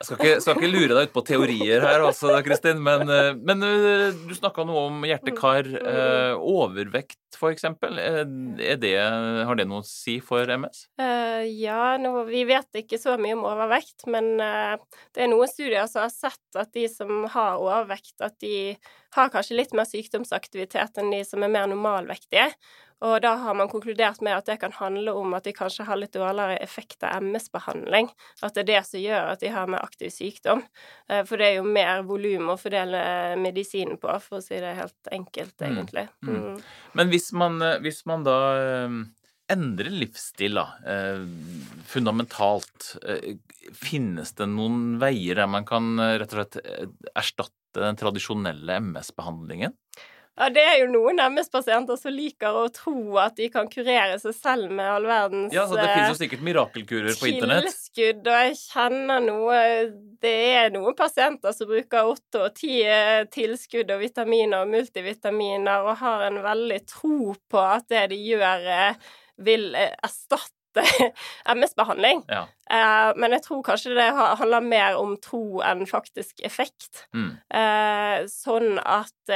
Jeg 0.00 0.06
skal 0.08 0.18
ikke, 0.18 0.40
skal 0.42 0.58
ikke, 0.58 0.70
lure 0.72 0.96
deg 0.96 1.08
ut 1.08 1.14
på 1.14 1.22
teorier 1.28 1.84
her, 1.84 2.02
altså, 2.02 2.32
Kristin, 2.46 2.80
men, 2.82 3.06
eh, 3.10 3.30
men 3.38 3.62
eh, 3.66 4.16
du 4.26 4.34
snakka 4.34 4.66
noe 4.66 4.88
om 4.88 5.06
hjerte-kar. 5.06 5.70
Eh, 5.80 6.34
overvekt, 6.38 7.20
for. 7.38 7.54
Det, 7.54 8.92
har 8.94 9.58
det 9.58 9.66
noe 9.68 9.82
å 9.82 9.86
si 9.86 10.16
for 10.24 10.48
MS? 10.48 10.84
Uh, 11.00 11.42
ja, 11.46 11.96
no, 12.00 12.24
vi 12.28 12.44
vet 12.48 12.80
ikke 12.82 12.98
så 13.00 13.16
mye 13.20 13.36
om 13.36 13.46
overvekt, 13.48 14.06
men 14.10 14.34
uh, 14.38 14.78
det 15.14 15.24
er 15.24 15.30
noen 15.32 15.50
studier 15.50 15.88
som 15.90 16.04
har 16.04 16.14
sett 16.14 16.60
at 16.60 16.72
de 16.76 16.86
som 16.90 17.26
har 17.34 17.60
overvekt, 17.62 18.16
at 18.24 18.36
de 18.42 18.76
har 19.14 19.30
kanskje 19.34 19.58
litt 19.58 19.74
mer 19.76 19.86
sykdomsaktivitet 19.88 20.98
enn 21.00 21.12
de 21.14 21.22
som 21.26 21.44
er 21.44 21.52
mer 21.52 21.68
normalvektige. 21.70 22.48
Og 23.02 23.16
da 23.24 23.34
har 23.40 23.56
man 23.58 23.68
konkludert 23.70 24.22
med 24.24 24.36
at 24.36 24.46
det 24.48 24.58
kan 24.62 24.74
handle 24.76 25.12
om 25.18 25.34
at 25.36 25.46
de 25.46 25.54
kanskje 25.56 25.86
har 25.88 25.98
litt 25.98 26.14
dårligere 26.14 26.60
effekt 26.62 27.02
av 27.04 27.24
MS-behandling. 27.24 28.08
At 28.40 28.54
det 28.54 28.64
er 28.64 28.70
det 28.70 28.82
som 28.88 29.02
gjør 29.02 29.32
at 29.32 29.42
de 29.42 29.50
har 29.52 29.70
mer 29.70 29.84
aktiv 29.84 30.12
sykdom. 30.14 30.62
Eh, 31.10 31.24
for 31.28 31.40
det 31.40 31.50
er 31.50 31.58
jo 31.58 31.66
mer 31.66 32.04
volum 32.06 32.52
å 32.54 32.60
fordele 32.60 33.02
medisinen 33.40 33.98
på, 34.00 34.14
for 34.24 34.38
å 34.38 34.44
si 34.44 34.60
det 34.62 34.76
helt 34.78 35.12
enkelt, 35.12 35.56
mm. 35.58 35.66
egentlig. 35.66 36.06
Mm. 36.22 36.38
Mm. 36.38 36.64
Men 37.00 37.12
hvis 37.12 37.28
man, 37.36 37.60
eh, 37.66 37.76
hvis 37.84 38.04
man, 38.08 38.24
da 38.26 38.38
eh, 38.62 38.96
endrer 39.52 39.92
livsstil, 39.92 40.56
da, 40.56 40.64
fundamentalt, 41.84 42.94
finnes 43.76 44.32
det 44.38 44.46
noen 44.48 44.94
veier 45.02 45.36
der 45.36 45.50
man 45.52 45.66
kan 45.68 46.00
rett 46.00 46.32
og 46.32 46.38
slett 46.38 46.56
erstatte 47.12 47.82
den 47.84 47.98
tradisjonelle 48.00 48.78
MS-behandlingen? 48.80 49.76
Ja, 50.34 50.48
det 50.50 50.62
er 50.66 50.80
jo 50.80 50.86
noen 50.90 51.20
MS-pasienter 51.22 51.98
som 51.98 52.10
liker 52.10 52.56
å 52.58 52.64
tro 52.74 53.18
at 53.22 53.36
de 53.38 53.46
kan 53.54 53.68
kurere 53.70 54.16
seg 54.18 54.34
selv 54.34 54.72
med 54.74 54.88
all 54.90 55.04
verdens 55.06 55.54
Ja, 55.54 55.62
så 55.70 55.76
det 55.78 55.86
finnes 55.86 56.10
jo 56.10 56.16
eh, 56.16 56.22
sikkert 56.24 56.42
mirakelkurer 56.46 57.18
på 57.20 57.28
internett. 57.30 57.68
Tilskudd, 57.68 58.26
og 58.26 58.40
jeg 58.42 58.56
kjenner 58.58 59.22
noe 59.22 59.60
Det 60.24 60.32
er 60.58 60.72
noen 60.74 60.96
pasienter 60.98 61.54
som 61.54 61.70
bruker 61.70 62.10
åtte 62.10 62.40
og 62.48 62.56
ti 62.58 62.80
eh, 62.82 63.22
tilskudd 63.30 63.92
og 63.94 64.02
vitaminer 64.02 64.64
og 64.64 64.72
multivitaminer, 64.72 65.86
og 65.86 66.00
har 66.02 66.26
en 66.26 66.40
veldig 66.42 66.80
tro 66.90 67.36
på 67.38 67.62
at 67.62 67.86
det 67.94 68.08
de 68.10 68.18
gjør, 68.32 68.66
eh, 68.74 69.14
vil 69.46 69.68
erstatte 69.78 70.82
MS-behandling. 71.54 72.24
Ja. 72.26 72.48
men 73.14 73.36
jeg 73.36 73.44
tror 73.44 73.60
kanskje 73.62 73.92
det 73.94 74.08
handler 74.10 74.64
mer 74.66 74.96
om 74.98 75.14
tro 75.22 75.60
enn 75.62 75.84
faktisk 75.86 76.42
effekt. 76.42 77.04
Mm. 77.14 77.36
sånn 78.26 78.80
at 78.82 79.34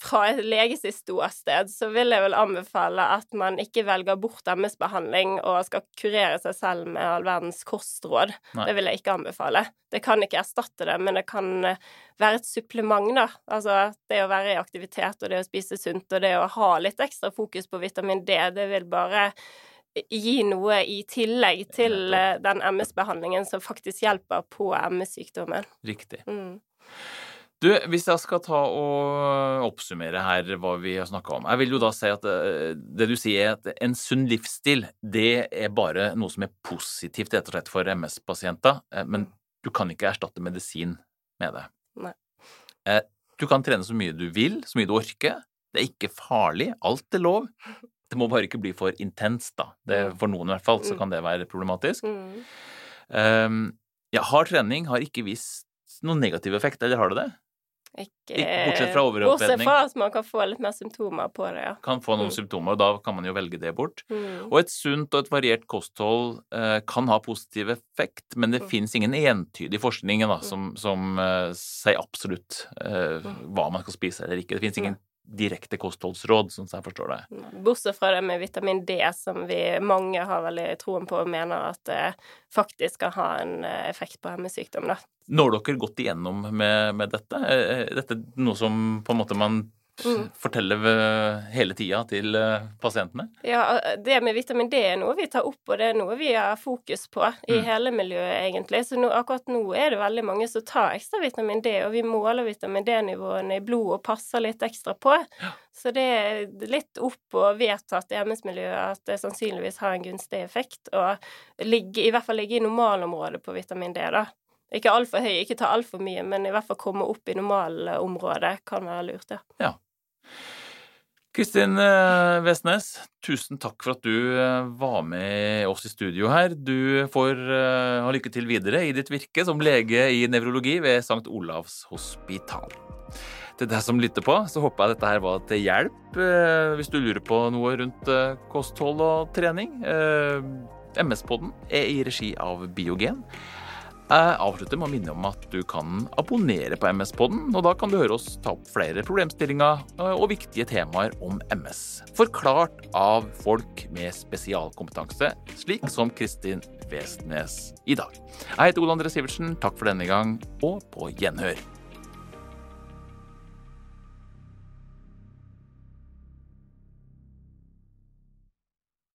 fra 0.00 0.22
et 0.30 0.40
leges 0.44 0.84
ståsted 0.96 1.68
så 1.70 1.88
vil 1.92 2.12
jeg 2.14 2.24
vel 2.24 2.36
anbefale 2.36 3.04
at 3.18 3.34
man 3.36 3.58
ikke 3.60 3.84
velger 3.88 4.16
bort 4.20 4.48
MS-behandling 4.48 5.38
og 5.42 5.60
skal 5.66 5.84
kurere 5.98 6.38
seg 6.40 6.56
selv 6.56 6.88
med 6.94 7.04
all 7.04 7.26
verdens 7.26 7.60
kostråd. 7.68 8.32
Nei. 8.56 8.68
Det 8.68 8.76
vil 8.78 8.88
jeg 8.88 9.00
ikke 9.00 9.16
anbefale. 9.18 9.64
Det 9.92 10.00
kan 10.04 10.24
ikke 10.24 10.40
erstatte 10.40 10.88
det, 10.88 10.96
men 11.04 11.20
det 11.20 11.26
kan 11.28 11.52
eh, 11.68 11.80
være 12.20 12.40
et 12.40 12.48
supplement, 12.48 13.12
da. 13.16 13.28
Altså 13.52 13.78
det 14.10 14.22
å 14.24 14.30
være 14.32 14.54
i 14.54 14.60
aktivitet 14.60 15.22
og 15.22 15.32
det 15.32 15.42
å 15.42 15.46
spise 15.46 15.80
sunt 15.80 16.16
og 16.16 16.24
det 16.24 16.34
å 16.38 16.48
ha 16.58 16.74
litt 16.82 17.00
ekstra 17.04 17.32
fokus 17.34 17.68
på 17.68 17.80
vitamin 17.82 18.24
D, 18.24 18.38
det 18.56 18.68
vil 18.72 18.88
bare 18.88 19.30
gi 20.12 20.42
noe 20.46 20.82
i 20.86 21.02
tillegg 21.08 21.66
til 21.76 22.14
eh, 22.16 22.36
den 22.44 22.64
MS-behandlingen 22.72 23.48
som 23.48 23.64
faktisk 23.64 24.04
hjelper 24.06 24.48
på 24.48 24.72
MS-sykdommen. 24.76 25.68
Riktig. 25.88 26.24
Mm. 26.28 26.60
Du, 27.58 27.72
hvis 27.90 28.06
jeg 28.06 28.22
skal 28.22 28.38
ta 28.44 28.58
og 28.70 29.64
oppsummere 29.66 30.20
her 30.22 30.50
hva 30.62 30.76
vi 30.78 30.92
har 30.94 31.08
snakka 31.10 31.40
om 31.40 31.46
Jeg 31.50 31.58
vil 31.58 31.72
jo 31.74 31.80
da 31.82 31.88
si 31.94 32.06
at 32.06 32.26
eh, 32.30 32.76
det 32.78 33.08
du 33.10 33.16
sier, 33.18 33.48
er 33.48 33.56
at 33.56 33.80
en 33.82 33.96
sunn 33.98 34.28
livsstil, 34.30 34.84
det 35.02 35.48
er 35.50 35.72
bare 35.74 36.12
noe 36.14 36.30
som 36.30 36.46
er 36.46 36.52
positivt 36.62 37.34
rett 37.34 37.50
og 37.50 37.56
slett 37.56 37.72
for 37.72 37.90
MS-pasienter, 37.90 38.78
eh, 38.94 39.08
men 39.10 39.26
du 39.66 39.72
kan 39.74 39.90
ikke 39.90 40.06
erstatte 40.12 40.44
medisin 40.44 40.94
med 41.42 41.56
det. 41.58 41.64
Nei. 42.04 42.14
Eh, 42.86 43.02
du 43.42 43.46
kan 43.50 43.66
trene 43.66 43.86
så 43.86 43.96
mye 43.96 44.14
du 44.14 44.28
vil, 44.34 44.60
så 44.66 44.78
mye 44.78 44.90
du 44.90 44.94
orker. 44.94 45.42
Det 45.74 45.82
er 45.82 45.90
ikke 45.90 46.12
farlig. 46.14 46.70
Alt 46.86 47.18
er 47.18 47.22
lov. 47.22 47.50
Det 48.08 48.18
må 48.18 48.30
bare 48.30 48.46
ikke 48.46 48.62
bli 48.62 48.70
for 48.76 48.94
intenst, 49.02 49.56
da. 49.58 49.72
Det, 49.82 49.98
mm. 50.12 50.16
for 50.22 50.30
noen 50.30 50.46
i 50.46 50.54
hvert 50.54 50.66
fall 50.66 50.80
så 50.86 50.94
mm. 50.94 51.00
kan 51.02 51.10
det 51.10 51.24
være 51.26 51.50
problematisk. 51.50 52.06
Mm. 52.06 52.38
Um, 53.08 53.60
ja, 54.14 54.22
hard 54.30 54.50
trening 54.50 54.86
har 54.88 55.02
ikke 55.04 55.26
vist 55.26 55.66
noen 56.06 56.22
negativ 56.22 56.54
effekt, 56.56 56.82
eller 56.86 57.00
har 57.00 57.12
det 57.12 57.20
det? 57.20 57.28
Ikke, 57.96 58.36
bortsett 58.36 58.92
fra 58.92 59.02
overoppheting. 59.06 59.56
Bortsett 59.56 59.64
fra 59.64 59.76
at 59.86 59.96
man 59.98 60.12
kan 60.14 60.26
få 60.26 60.44
litt 60.50 60.60
mer 60.62 60.74
symptomer 60.76 61.30
på 61.34 61.46
det, 61.48 61.64
ja. 61.64 61.74
Kan 61.84 62.02
få 62.04 62.18
noen 62.18 62.30
mm. 62.30 62.36
symptomer, 62.36 62.76
og 62.76 62.82
da 62.82 62.90
kan 63.04 63.16
man 63.16 63.26
jo 63.26 63.34
velge 63.36 63.60
det 63.62 63.72
bort. 63.78 64.04
Mm. 64.12 64.50
Og 64.50 64.58
et 64.60 64.72
sunt 64.72 65.14
og 65.14 65.24
et 65.24 65.32
variert 65.32 65.66
kosthold 65.70 66.38
eh, 66.54 66.78
kan 66.88 67.10
ha 67.10 67.18
positiv 67.24 67.72
effekt, 67.74 68.26
men 68.36 68.54
det 68.54 68.62
mm. 68.64 68.70
fins 68.70 68.94
ingen 68.98 69.16
entydig 69.18 69.80
forskning 69.82 70.26
da, 70.26 70.38
mm. 70.38 70.46
som, 70.46 70.70
som 70.78 71.20
eh, 71.22 71.50
sier 71.58 71.98
absolutt 72.00 72.64
eh, 72.82 73.18
mm. 73.24 73.44
hva 73.56 73.68
man 73.74 73.86
skal 73.86 73.98
spise 73.98 74.26
eller 74.28 74.44
ikke. 74.44 74.58
Det 74.58 74.66
fins 74.68 74.82
ingen 74.84 75.00
direkte 75.28 75.76
kostholdsråd, 75.80 76.52
sånn 76.52 76.68
som 76.68 76.78
jeg 76.78 76.86
forstår 76.88 77.12
det. 77.12 77.40
Bortsett 77.64 77.98
fra 77.98 78.10
det 78.14 78.22
med 78.24 78.40
vitamin 78.40 78.84
D, 78.88 79.00
som 79.14 79.44
vi 79.48 79.60
mange 79.84 80.24
har 80.24 80.44
veldig 80.46 80.68
troen 80.80 81.06
på 81.08 81.20
og 81.20 81.30
mener 81.30 81.70
at 81.72 81.82
det 81.88 82.02
faktisk 82.54 82.96
skal 83.00 83.14
ha 83.18 83.28
en 83.42 83.56
eh, 83.68 83.88
effekt 83.90 84.20
på 84.24 84.32
hemmesykdom. 84.32 84.88
Da. 84.88 84.98
Når 85.28 85.58
dere 85.58 85.80
gått 85.80 86.00
igjennom 86.00 86.46
med, 86.48 86.94
med 86.96 87.12
dette? 87.12 87.42
Er 87.44 87.92
dette 87.98 88.16
noe 88.40 88.56
som 88.56 89.02
på 89.04 89.12
en 89.12 89.20
måte 89.20 89.36
man 89.38 89.66
mm. 90.04 90.30
forteller 90.38 90.84
hele 91.52 91.74
tida 91.74 92.02
til 92.08 92.34
eh, 92.38 92.66
pasientene? 92.80 93.28
Ja, 93.46 93.80
det 94.04 94.20
med 94.24 94.34
vitamin 94.34 94.70
D 94.70 94.80
er 94.92 94.96
noe 95.00 95.16
vi 95.18 95.26
tar 95.30 95.46
opp, 95.48 95.60
og 95.66 95.78
det 95.80 95.90
er 95.90 95.98
noe 95.98 96.16
vi 96.18 96.32
har 96.34 96.56
fokus 96.60 97.06
på 97.12 97.24
i 97.48 97.58
mm. 97.58 97.64
hele 97.66 97.92
miljøet, 97.94 98.34
egentlig. 98.48 98.84
Så 98.86 98.98
nå, 99.00 99.10
akkurat 99.14 99.50
nå 99.50 99.62
er 99.74 99.94
det 99.94 100.00
veldig 100.02 100.26
mange 100.30 100.48
som 100.48 100.64
tar 100.66 100.96
ekstra 100.96 101.22
vitamin 101.22 101.62
D, 101.64 101.74
og 101.86 101.94
vi 101.94 102.04
måler 102.06 102.46
vitamin 102.46 102.86
D-nivåene 102.86 103.58
i 103.58 103.64
blodet 103.64 103.98
og 103.98 104.04
passer 104.10 104.44
litt 104.44 104.62
ekstra 104.62 104.94
på. 104.94 105.16
Ja. 105.42 105.54
Så 105.78 105.92
det 105.94 106.02
er 106.02 106.68
litt 106.70 106.98
opp 106.98 107.38
og 107.38 107.60
vedtatt 107.60 108.10
i 108.12 108.18
MS-miljøet 108.24 108.98
at 108.98 109.02
det 109.06 109.20
sannsynligvis 109.22 109.78
har 109.84 109.94
en 109.94 110.04
gunstig 110.04 110.42
effekt, 110.42 110.90
og 110.92 111.22
ligge, 111.62 112.02
i 112.06 112.12
hvert 112.14 112.26
fall 112.26 112.40
ligge 112.40 112.58
i 112.58 112.64
normalområdet 112.64 113.42
på 113.44 113.54
vitamin 113.54 113.94
D, 113.94 114.02
da. 114.14 114.26
Ikke 114.74 114.92
altfor 114.92 115.24
høy, 115.24 115.32
ikke 115.40 115.56
ta 115.56 115.70
altfor 115.72 116.02
mye, 116.04 116.22
men 116.26 116.44
i 116.44 116.52
hvert 116.52 116.66
fall 116.68 116.76
komme 116.80 117.06
opp 117.08 117.30
i 117.30 117.36
normalområdet 117.38 118.58
kan 118.68 118.84
være 118.88 119.06
lurt, 119.12 119.30
ja. 119.32 119.38
ja. 119.62 119.70
Kristin 121.38 121.78
eh, 121.78 122.40
Vestnes, 122.42 122.96
tusen 123.22 123.60
takk 123.62 123.84
for 123.84 123.94
at 123.94 124.02
du 124.02 124.32
eh, 124.34 124.70
var 124.80 125.04
med 125.06 125.68
oss 125.70 125.84
i 125.86 125.90
studio 125.92 126.26
her. 126.32 126.50
Du 126.50 127.06
får 127.14 127.38
eh, 127.38 127.98
ha 128.02 128.14
lykke 128.14 128.32
til 128.34 128.48
videre 128.50 128.80
i 128.88 128.94
ditt 128.96 129.12
virke 129.12 129.44
som 129.46 129.62
lege 129.62 130.08
i 130.16 130.24
nevrologi 130.26 130.80
ved 130.82 130.98
St. 130.98 131.28
Olavs 131.30 131.84
hospital. 131.92 132.74
Til 133.58 133.70
deg 133.70 133.84
som 133.86 134.02
lytter 134.02 134.26
på, 134.26 134.34
så 134.50 134.64
håper 134.64 134.82
jeg 134.82 134.96
dette 134.96 135.12
her 135.12 135.22
var 135.22 135.46
til 135.50 135.62
hjelp 135.62 136.18
hvis 136.78 136.90
du 136.90 136.98
lurer 136.98 137.22
på 137.22 137.38
noe 137.54 137.72
rundt 137.80 138.10
kosthold 138.50 139.02
og 139.02 139.32
trening. 139.34 139.72
MS-podden 140.98 141.50
er 141.70 141.86
i 141.90 142.02
regi 142.06 142.34
av 142.42 142.66
Biogen. 142.74 143.22
Jeg 144.08 144.36
avslutter 144.40 144.78
med 144.80 144.88
å 144.88 144.92
minne 144.94 145.12
om 145.12 145.26
at 145.28 145.42
du 145.52 145.58
kan 145.68 146.06
abonnere 146.16 146.78
på 146.80 146.88
MS-podden, 146.96 147.50
og 147.52 147.66
da 147.66 147.74
kan 147.76 147.92
du 147.92 147.98
høre 147.98 148.16
oss 148.16 148.38
ta 148.40 148.54
opp 148.54 148.64
flere 148.72 149.04
problemstillinger 149.04 149.82
eh, 149.98 150.14
og 150.14 150.30
viktige 150.32 150.64
temaer 150.70 151.12
om 151.20 151.36
MS. 151.52 151.82
Forklart 152.16 152.86
av 152.96 153.28
folk 153.44 153.84
med 153.92 154.16
spesialkompetanse, 154.16 155.34
slik 155.60 155.84
som 155.92 156.08
Kristin 156.08 156.64
Westnes 156.88 157.74
i 157.84 157.98
dag. 158.00 158.16
Jeg 158.54 158.70
heter 158.70 158.86
Ole 158.86 158.96
André 158.96 159.12
Sivertsen, 159.12 159.58
takk 159.60 159.76
for 159.76 159.92
denne 159.92 160.08
gang, 160.08 160.38
og 160.64 160.80
på 160.94 161.12
gjenhør. 161.12 161.60